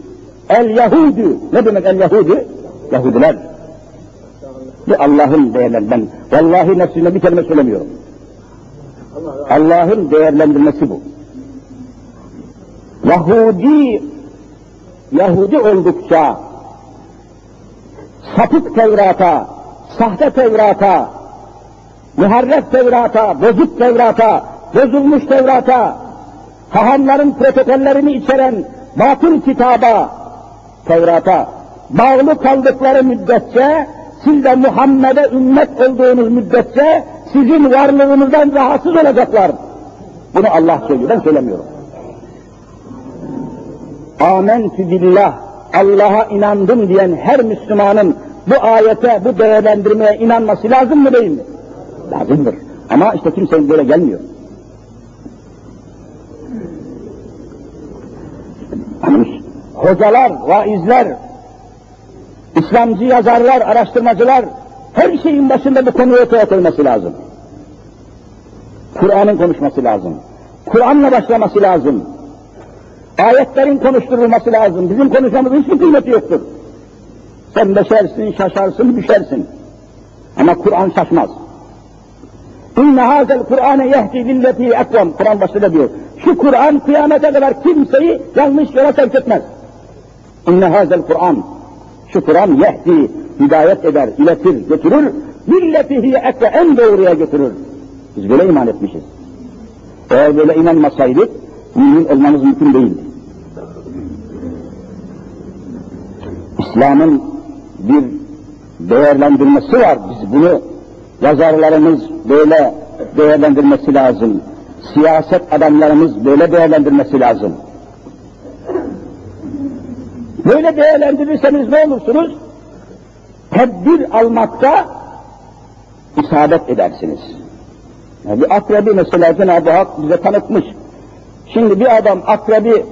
El 0.49 0.77
Yahudi. 0.77 1.39
Ne 1.53 1.65
demek 1.65 1.87
el 1.87 2.01
Yahudi? 2.01 2.49
Yahudiler. 2.93 3.37
Bu 4.89 4.93
Allah'ın 4.99 5.55
değerler. 5.55 5.83
Ben 5.91 6.07
vallahi 6.33 6.79
nefsime 6.79 7.15
bir 7.15 7.21
kelime 7.21 7.43
söylemiyorum. 7.43 7.87
Allah'ın 9.51 10.11
değerlendirmesi 10.11 10.91
bu. 10.91 11.01
Yahudi 13.05 14.03
Yahudi 15.13 15.59
oldukça 15.59 16.37
sapık 18.37 18.75
Tevrat'a, 18.75 19.47
sahte 19.99 20.31
Tevrat'a, 20.31 21.11
muharref 22.17 22.73
Tevrat'a, 22.73 23.43
bozuk 23.43 23.79
Tevrat'a, 23.79 24.45
bozulmuş 24.75 25.27
Tevrat'a, 25.27 25.97
hahamların 26.71 27.33
protokollerini 27.33 28.13
içeren 28.13 28.65
batıl 28.97 29.41
kitaba, 29.41 30.11
Tevrat'a 30.85 31.49
bağlı 31.91 32.39
kaldıkları 32.39 33.05
müddetçe, 33.05 33.87
siz 34.25 34.45
de 34.45 34.55
Muhammed'e 34.55 35.29
ümmet 35.33 35.81
olduğunuz 35.81 36.29
müddetçe 36.29 37.05
sizin 37.33 37.73
varlığınızdan 37.73 38.53
rahatsız 38.55 38.97
olacaklar. 38.97 39.53
Bunu 40.35 40.47
Allah 40.55 40.83
söylüyor, 40.89 41.11
ben 41.11 41.21
söylemiyorum. 41.21 41.72
Amentü 44.23 44.91
billah, 44.91 45.35
Allah'a 45.75 46.25
inandım 46.25 46.89
diyen 46.89 47.17
her 47.17 47.43
Müslümanın 47.43 48.17
bu 48.47 48.55
ayete, 48.63 49.21
bu 49.25 49.39
değerlendirmeye 49.39 50.17
inanması 50.17 50.71
lazım 50.71 50.99
mı 51.03 51.13
değil 51.13 51.31
mi? 51.31 51.43
Lazımdır. 52.13 52.55
Ama 52.91 53.13
işte 53.13 53.31
kimse 53.31 53.69
böyle 53.69 53.85
gelmiyor. 53.85 54.21
Hocalar, 59.75 60.33
vaizler, 60.47 61.17
İslamcı 62.57 63.05
yazarlar, 63.05 63.61
araştırmacılar, 63.61 64.45
her 64.93 65.19
şeyin 65.19 65.51
başında 65.51 65.87
bu 65.87 65.93
konuyu 65.93 66.23
ortaya 66.23 66.49
koyması 66.49 66.85
lazım. 66.85 67.13
Kur'an'ın 69.01 69.37
konuşması 69.37 69.85
lazım. 69.85 70.15
Kur'an'la 70.67 71.13
başlaması 71.13 71.63
lazım. 71.63 72.12
Ayetlerin 73.23 73.79
konuşturulması 73.79 74.53
lazım. 74.53 74.91
Bizim 74.91 75.11
konuşmamızın 75.11 75.63
hiçbir 75.63 75.79
kıymeti 75.79 76.11
yoktur. 76.11 76.41
Sen 77.55 77.77
beşersin, 77.77 78.33
şaşarsın, 78.33 78.97
düşersin. 78.97 79.47
Ama 80.41 80.55
Kur'an 80.55 80.93
şaşmaz. 80.95 81.31
İnne 82.79 83.01
hazel 83.01 83.43
Kur'ane 83.43 83.89
yehdi 83.89 84.29
lilleti 84.29 84.65
ekvam. 84.65 85.13
Kur'an 85.13 85.41
başında 85.41 85.73
diyor. 85.73 85.89
Şu 86.25 86.39
Kur'an 86.39 86.79
kıyamete 86.79 87.33
kadar 87.33 87.63
kimseyi 87.63 88.23
yanlış 88.37 88.75
yola 88.75 88.93
sevk 88.93 89.15
etmez. 89.15 89.43
İnne 90.49 90.65
hazel 90.65 91.03
Kur'an. 91.03 91.45
Şu 92.13 92.25
Kur'an 92.25 92.51
yehdi, 92.55 93.11
hidayet 93.41 93.85
eder, 93.85 94.09
iletir, 94.19 94.69
götürür. 94.69 95.13
Milleti 95.47 96.03
hiye 96.03 96.19
ekve 96.19 96.47
en 96.47 96.77
doğruya 96.77 97.15
götürür. 97.15 97.53
Biz 98.17 98.31
böyle 98.31 98.45
iman 98.47 98.67
etmişiz. 98.69 99.03
Eğer 100.11 100.37
böyle 100.37 100.55
inanmasaydık, 100.55 101.31
mümin 101.75 102.05
olmamız 102.05 102.43
mümkün 102.43 102.75
değildi. 102.75 103.12
İslam'ın 106.73 107.23
bir 107.79 108.05
değerlendirmesi 108.81 109.81
var. 109.81 109.99
Biz 110.11 110.33
bunu 110.33 110.61
yazarlarımız 111.23 112.01
böyle 112.29 112.75
değerlendirmesi 113.17 113.95
lazım. 113.95 114.41
Siyaset 114.95 115.53
adamlarımız 115.53 116.25
böyle 116.25 116.53
değerlendirmesi 116.53 117.21
lazım. 117.21 117.53
Böyle 120.45 120.77
değerlendirirseniz 120.77 121.69
ne 121.69 121.85
olursunuz? 121.87 122.37
Tedbir 123.51 124.19
almakta 124.19 124.87
isabet 126.17 126.69
edersiniz. 126.69 127.21
Yani 128.29 128.41
bir 128.41 128.57
akrebi 128.57 128.95
mesela 128.95 129.37
Cenab-ı 129.37 129.71
Hak 129.71 130.03
bize 130.03 130.21
tanıtmış. 130.21 130.65
Şimdi 131.55 131.81
bir 131.81 131.97
adam 131.97 132.23
akrebi 132.27 132.87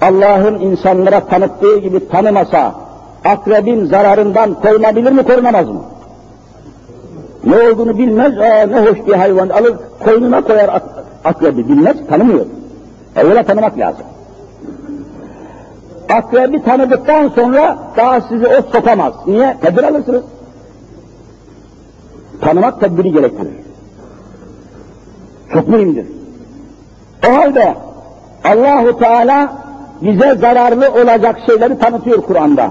Allah'ın 0.00 0.60
insanlara 0.60 1.20
tanıttığı 1.20 1.78
gibi 1.78 2.08
tanımasa, 2.08 2.87
akrebin 3.24 3.84
zararından 3.84 4.54
korunabilir 4.54 5.12
mi, 5.12 5.22
korunamaz 5.22 5.68
mı? 5.68 5.82
Ne 7.44 7.56
olduğunu 7.56 7.98
bilmez, 7.98 8.38
aa 8.38 8.66
ne 8.66 8.80
hoş 8.80 9.06
bir 9.06 9.12
hayvan 9.12 9.48
alır, 9.48 9.76
koynuna 10.04 10.40
koyar 10.40 10.68
ak 10.68 10.82
akrebi, 11.24 11.68
bilmez, 11.68 11.96
tanımıyor. 12.08 12.46
E 13.16 13.22
öyle 13.22 13.42
tanımak 13.42 13.78
lazım. 13.78 14.06
Akrebi 16.12 16.62
tanıdıktan 16.62 17.28
sonra 17.28 17.78
daha 17.96 18.20
sizi 18.20 18.46
o 18.46 18.62
sokamaz. 18.72 19.12
Niye? 19.26 19.56
Tedbir 19.60 19.82
alırsınız. 19.82 20.24
Tanımak 22.40 22.80
tedbiri 22.80 23.12
gerektirir. 23.12 23.52
Çok 25.52 25.68
mühimdir. 25.68 26.06
O 27.28 27.32
halde 27.32 27.74
Allahu 28.44 28.98
Teala 28.98 29.52
bize 30.02 30.34
zararlı 30.34 30.92
olacak 31.02 31.36
şeyleri 31.46 31.78
tanıtıyor 31.78 32.22
Kur'an'da. 32.22 32.70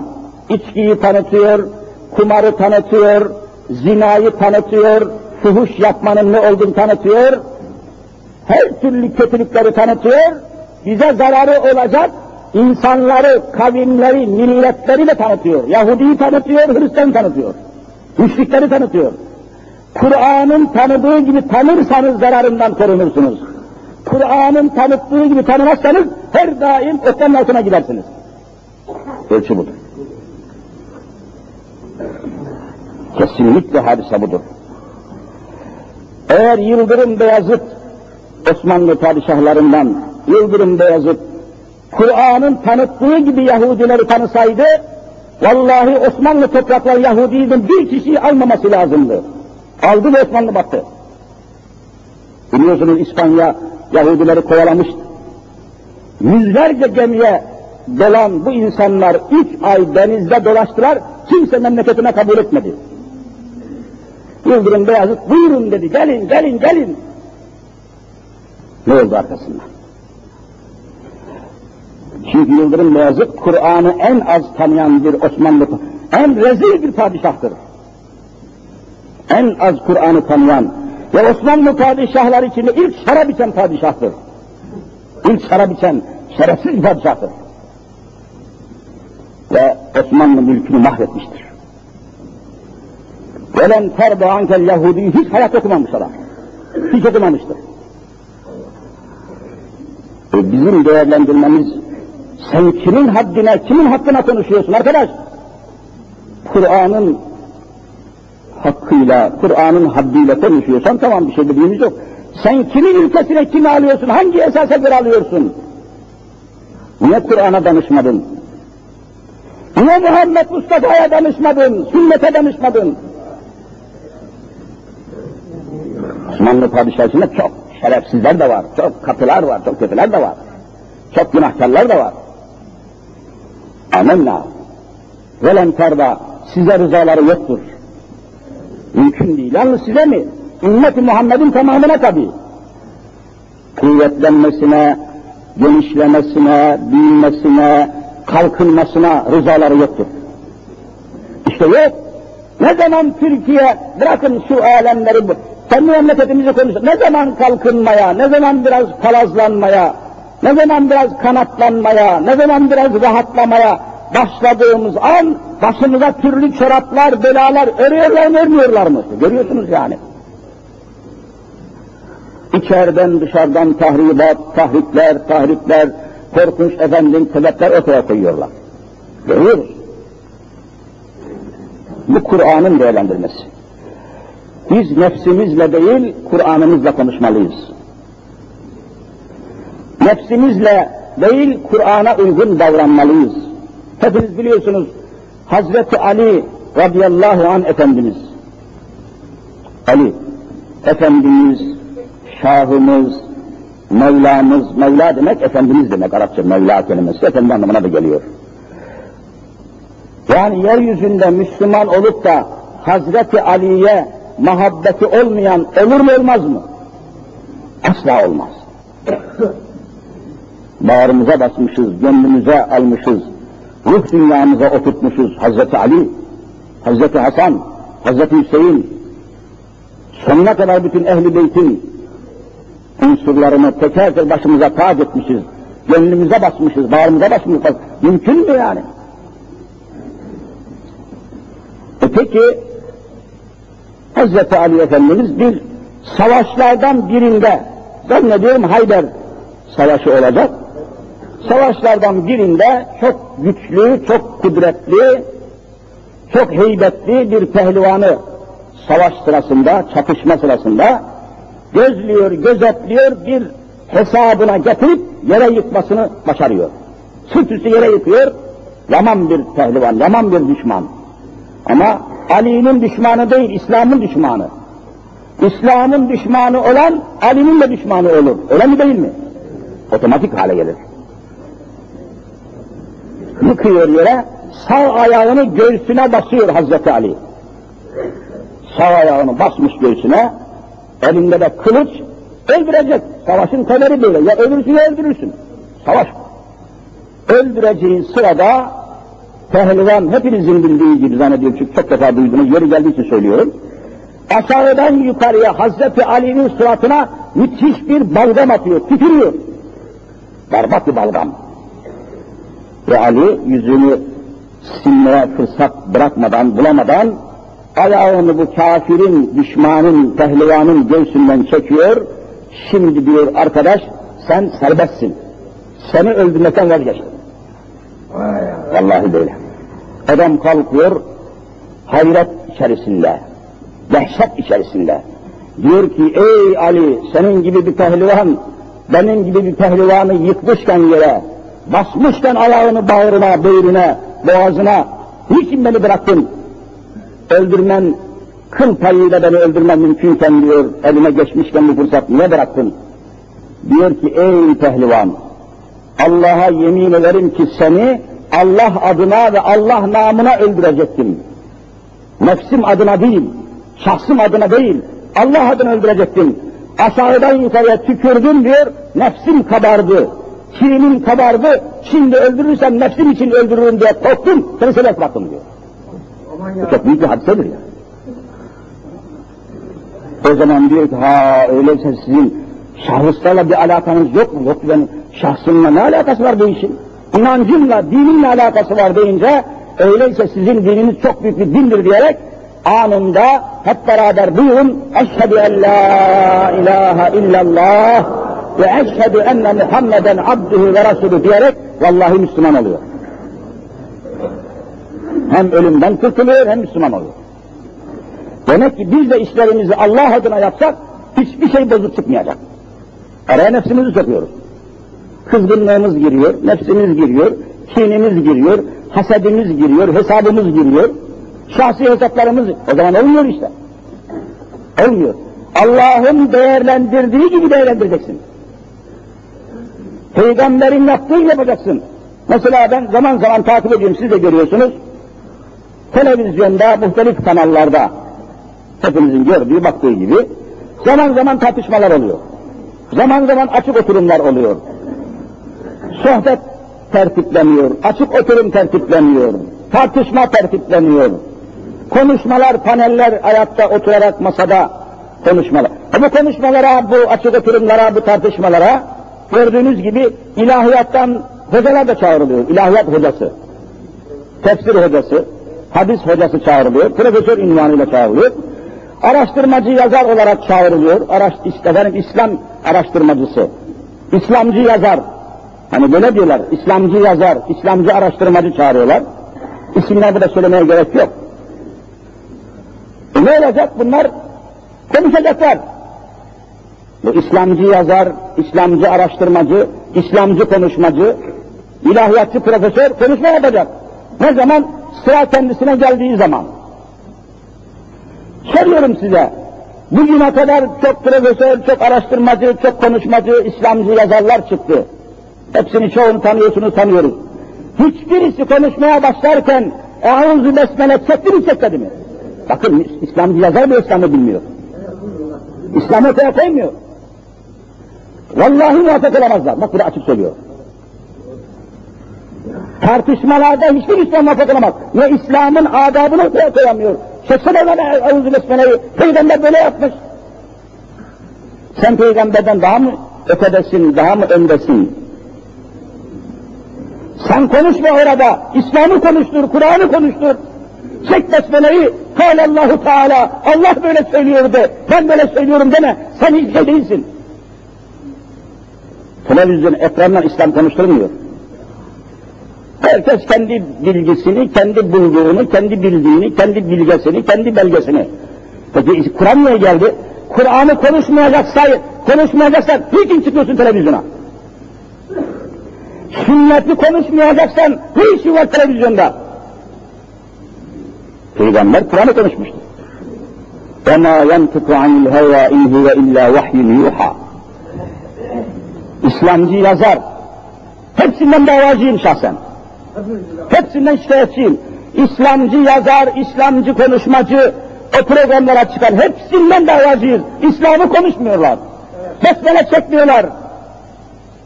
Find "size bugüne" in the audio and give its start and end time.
498.97-500.33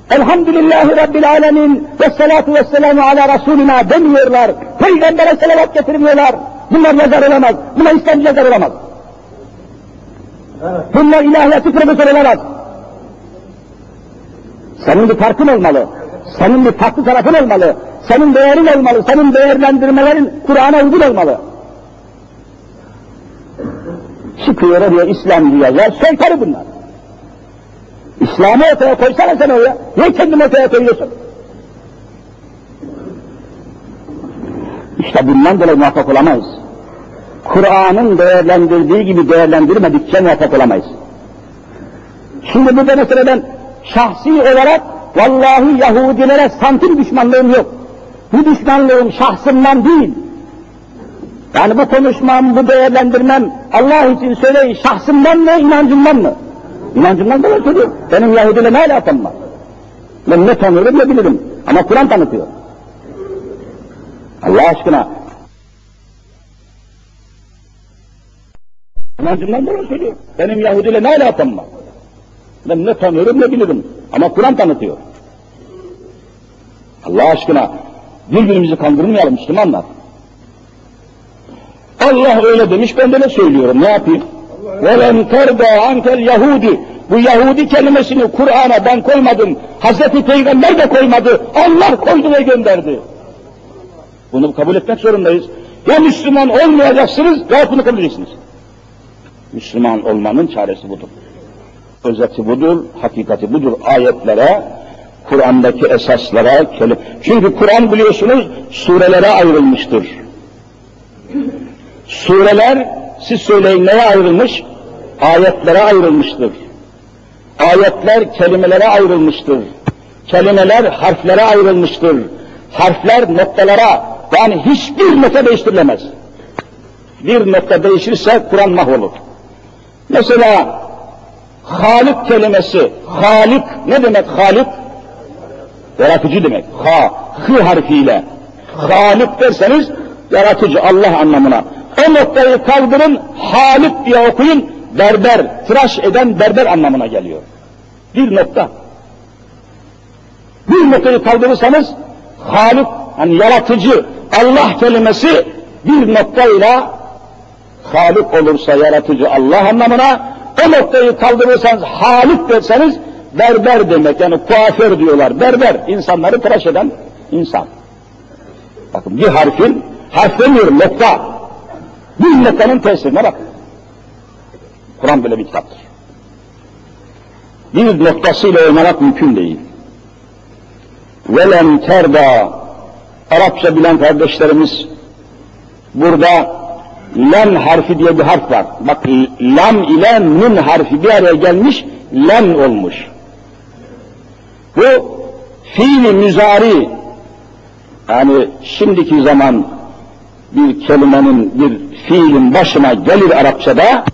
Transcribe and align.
Elhamdülillahi 0.10 0.98
Rabbil 0.98 1.30
Alemin 1.30 1.88
ve 2.02 2.10
salatu 2.18 2.54
ve 2.54 2.64
selamu 2.64 3.02
ala 3.02 3.34
Resulina 3.34 3.90
demiyorlar. 3.90 4.52
Peygamber'e 4.80 5.36
selavat 5.36 5.74
getirmiyorlar. 5.74 6.36
Bunlar 6.72 6.94
yazar 6.94 7.28
olamaz. 7.28 7.56
Bunlar 7.80 7.96
İslamcı 7.96 8.26
yazar 8.28 8.46
olamaz. 8.46 8.72
Evet. 10.64 10.82
Bunlar 10.94 11.24
ilahiyatı 11.24 11.72
profesör 11.72 12.14
olamaz. 12.14 12.40
Senin 14.86 15.10
bir 15.10 15.16
farkın 15.16 15.48
olmalı. 15.48 15.86
Senin 16.38 16.66
bir 16.66 16.72
farklı 16.72 17.06
tarafın 17.06 17.34
olmalı. 17.34 17.76
Senin 18.08 18.34
değerin 18.34 18.68
olmalı. 18.68 19.04
Senin 19.08 19.34
değerlendirmelerin 19.34 20.44
Kur'an'a 20.48 20.84
uygun 20.84 21.02
olmalı. 21.02 21.38
Çıkıyor 24.46 24.82
oraya 24.82 25.04
İslam 25.04 25.52
diye 25.52 25.64
yazar, 25.64 25.92
soytarı 25.92 26.42
bunlar. 26.42 26.71
İslam'ı 28.22 28.64
ortaya 28.74 28.96
koysana 28.96 29.36
sen 29.36 29.50
oraya. 29.50 29.78
Niye 29.98 30.14
kendini 30.14 30.44
ortaya 30.44 30.68
koyuyorsun? 30.68 31.10
İşte 35.00 35.28
bundan 35.28 35.60
dolayı 35.60 35.78
muvaffak 35.78 36.10
olamayız. 36.10 36.46
Kur'an'ın 37.44 38.18
değerlendirdiği 38.18 39.06
gibi 39.06 39.30
değerlendirmedikçe 39.30 40.22
muvaffak 40.22 40.54
olamayız. 40.54 40.86
Şimdi 42.54 42.78
burada 42.78 42.96
mesela 42.96 43.40
şahsi 43.84 44.32
olarak 44.32 44.82
vallahi 45.16 45.80
Yahudilere 45.80 46.52
santim 46.62 46.98
düşmanlığım 46.98 47.50
yok. 47.52 47.76
Bu 48.34 48.46
düşmanlığım 48.46 49.12
şahsımdan 49.12 49.86
değil. 49.86 50.14
Yani 51.54 51.78
bu 51.78 51.90
konuşmam, 51.90 52.56
bu 52.56 52.68
değerlendirmem 52.68 53.52
Allah 53.74 54.06
için 54.06 54.34
söyleyin 54.34 54.78
şahsımdan 54.84 55.38
mı, 55.38 55.52
inancımdan 55.52 56.16
mı? 56.16 56.34
İnancımdan 56.96 57.44
dolayı 57.44 57.64
söylüyorum. 57.64 57.94
Benim 58.12 58.34
Yahudiyle 58.34 58.74
ne 58.74 58.80
alakam 58.80 59.26
var? 59.26 59.34
Ben 60.28 60.48
ne 60.48 60.56
tanıyorum 60.56 61.00
ne 61.00 61.10
bilirim. 61.10 61.42
Ama 61.68 61.84
Kur'an 61.84 62.10
tanıtıyor. 62.10 62.48
Allah 64.44 64.62
aşkına. 64.70 65.10
İnancımdan 69.22 69.68
dolayı 69.68 69.88
söylüyorum. 69.88 70.18
Benim 70.40 70.60
Yahudiyle 70.60 71.04
ne 71.04 71.08
alakam 71.10 71.58
var? 71.58 71.66
Ben 72.66 72.86
ne 72.86 72.94
tanıyorum 72.98 73.42
ne 73.42 73.52
bilirim. 73.52 73.88
Ama 74.14 74.30
Kur'an 74.34 74.56
tanıtıyor. 74.56 74.98
Allah 77.06 77.24
aşkına 77.26 77.72
birbirimizi 78.32 78.76
kandırmayalım 78.76 79.34
Müslümanlar. 79.34 79.86
Allah 82.00 82.42
öyle 82.44 82.70
demiş 82.72 82.98
ben 82.98 83.12
de 83.12 83.20
ne 83.20 83.30
söylüyorum 83.30 83.82
ne 83.82 83.92
yapayım? 83.92 84.24
وَلَنْ 84.81 85.17
تَرْضَى 85.31 85.71
عَنْكَ 85.87 86.21
Yahudi. 86.21 86.81
Bu 87.11 87.19
Yahudi 87.19 87.69
kelimesini 87.69 88.23
Kur'an'a 88.23 88.85
ben 88.85 89.03
koymadım. 89.03 89.59
Hazreti 89.81 90.23
Peygamber 90.23 90.79
de 90.79 90.89
koymadı. 90.89 91.47
Allah 91.55 91.97
koydu 91.97 92.33
ve 92.33 92.43
gönderdi. 92.43 93.01
Bunu 94.33 94.55
kabul 94.55 94.75
etmek 94.75 95.01
zorundayız. 95.01 95.45
Ya 95.91 95.99
Müslüman 95.99 96.49
olmayacaksınız 96.49 97.39
ya 97.51 97.71
bunu 97.71 97.85
kabul 97.85 97.99
edeceksiniz. 97.99 98.29
Müslüman 99.53 100.07
olmanın 100.07 100.47
çaresi 100.47 100.89
budur. 100.89 101.09
Özeti 102.05 102.47
budur, 102.47 102.85
hakikati 103.01 103.53
budur. 103.53 103.73
Ayetlere, 103.85 104.63
Kur'an'daki 105.29 105.87
esaslara, 105.87 106.71
kelim. 106.79 106.97
Çünkü 107.23 107.57
Kur'an 107.57 107.93
biliyorsunuz 107.93 108.49
surelere 108.71 109.29
ayrılmıştır. 109.29 110.09
Sureler 112.07 112.89
siz 113.21 113.41
söyleyin 113.41 113.87
neye 113.87 114.03
ayrılmış? 114.03 114.63
Ayetlere 115.22 115.82
ayrılmıştır. 115.84 116.52
Ayetler 117.60 118.34
kelimelere 118.34 118.88
ayrılmıştır. 118.88 119.60
Kelimeler 120.28 120.84
harflere 120.84 121.42
ayrılmıştır. 121.44 122.18
Harfler 122.72 123.34
noktalara, 123.34 124.06
Yani 124.38 124.62
hiçbir 124.66 125.22
nokta 125.22 125.46
değiştirilemez. 125.46 126.02
Bir 127.24 127.52
nokta 127.52 127.84
değişirse 127.84 128.48
Kur'an 128.50 128.72
mahvolur. 128.72 129.12
Mesela 130.10 130.82
Halik 131.64 132.28
kelimesi, 132.28 132.92
Halik 133.08 133.64
ne 133.88 134.04
demek 134.04 134.28
Halik? 134.28 134.68
Yaratıcı 136.00 136.44
demek. 136.44 136.66
Ha, 136.84 137.12
hı 137.48 137.64
harfiyle. 137.64 138.24
Halik 138.78 139.40
derseniz 139.42 139.90
yaratıcı 140.32 140.84
Allah 140.84 141.20
anlamına. 141.20 141.64
O 142.08 142.14
noktayı 142.14 142.64
kaldırın, 142.64 143.20
Halik 143.38 144.06
diye 144.06 144.28
okuyun, 144.28 144.72
berber, 144.98 145.66
tıraş 145.68 146.00
eden 146.00 146.40
berber 146.40 146.66
anlamına 146.66 147.08
geliyor. 147.08 147.42
Bir 148.16 148.36
nokta. 148.36 148.70
Bir 150.70 150.92
noktayı 150.92 151.24
kaldırırsanız 151.24 151.90
Halik, 152.40 152.88
hani 153.18 153.36
yaratıcı, 153.36 154.06
Allah 154.42 154.78
kelimesi 154.80 155.46
bir 155.86 156.14
noktayla 156.14 157.00
Halik 157.84 158.34
olursa 158.34 158.72
yaratıcı 158.72 159.30
Allah 159.32 159.70
anlamına, 159.70 160.36
o 160.66 160.72
noktayı 160.72 161.18
kaldırırsanız 161.18 161.84
Halik 161.84 162.50
derseniz 162.50 162.98
berber 163.34 163.90
demek 163.90 164.20
yani 164.20 164.38
kuaför 164.48 165.00
diyorlar. 165.00 165.40
Berber 165.40 165.76
insanları 165.88 166.42
tıraş 166.42 166.66
eden 166.66 166.92
insan. 167.32 167.68
Bakın 168.94 169.18
bir 169.18 169.28
harfin, 169.28 169.84
harf 170.12 170.40
demiyorum 170.40 170.80
nokta. 170.80 171.22
Bir 172.20 172.44
noktanın 172.44 172.80
tesirine 172.80 173.24
bakın. 173.24 173.51
Kur'an 175.02 175.24
böyle 175.24 175.38
bir 175.38 175.46
kitaptır. 175.46 175.78
Bir 177.74 178.06
noktasıyla 178.06 178.66
oynamak 178.66 179.02
mümkün 179.02 179.36
değil. 179.36 179.60
Velem 181.30 181.78
terda 181.78 182.54
Arapça 183.32 183.76
bilen 183.76 183.98
kardeşlerimiz 183.98 184.86
burada 185.94 186.62
lem 187.18 187.56
harfi 187.56 188.00
diye 188.00 188.18
bir 188.18 188.24
harf 188.24 188.52
var. 188.52 188.66
Bak 188.80 189.08
lam 189.42 189.84
ile 189.84 190.22
nun 190.22 190.56
harfi 190.56 191.04
bir 191.04 191.10
araya 191.10 191.36
gelmiş, 191.36 191.86
lem 192.14 192.56
olmuş. 192.56 192.96
Bu 194.76 195.12
fiili 195.74 196.14
müzari 196.14 196.90
yani 198.10 198.48
şimdiki 198.64 199.22
zaman 199.22 199.68
bir 200.52 200.88
kelimenin, 200.88 201.52
bir 201.62 201.98
fiilin 202.08 202.54
başına 202.54 202.94
gelir 202.94 203.32
Arapçada, 203.40 204.06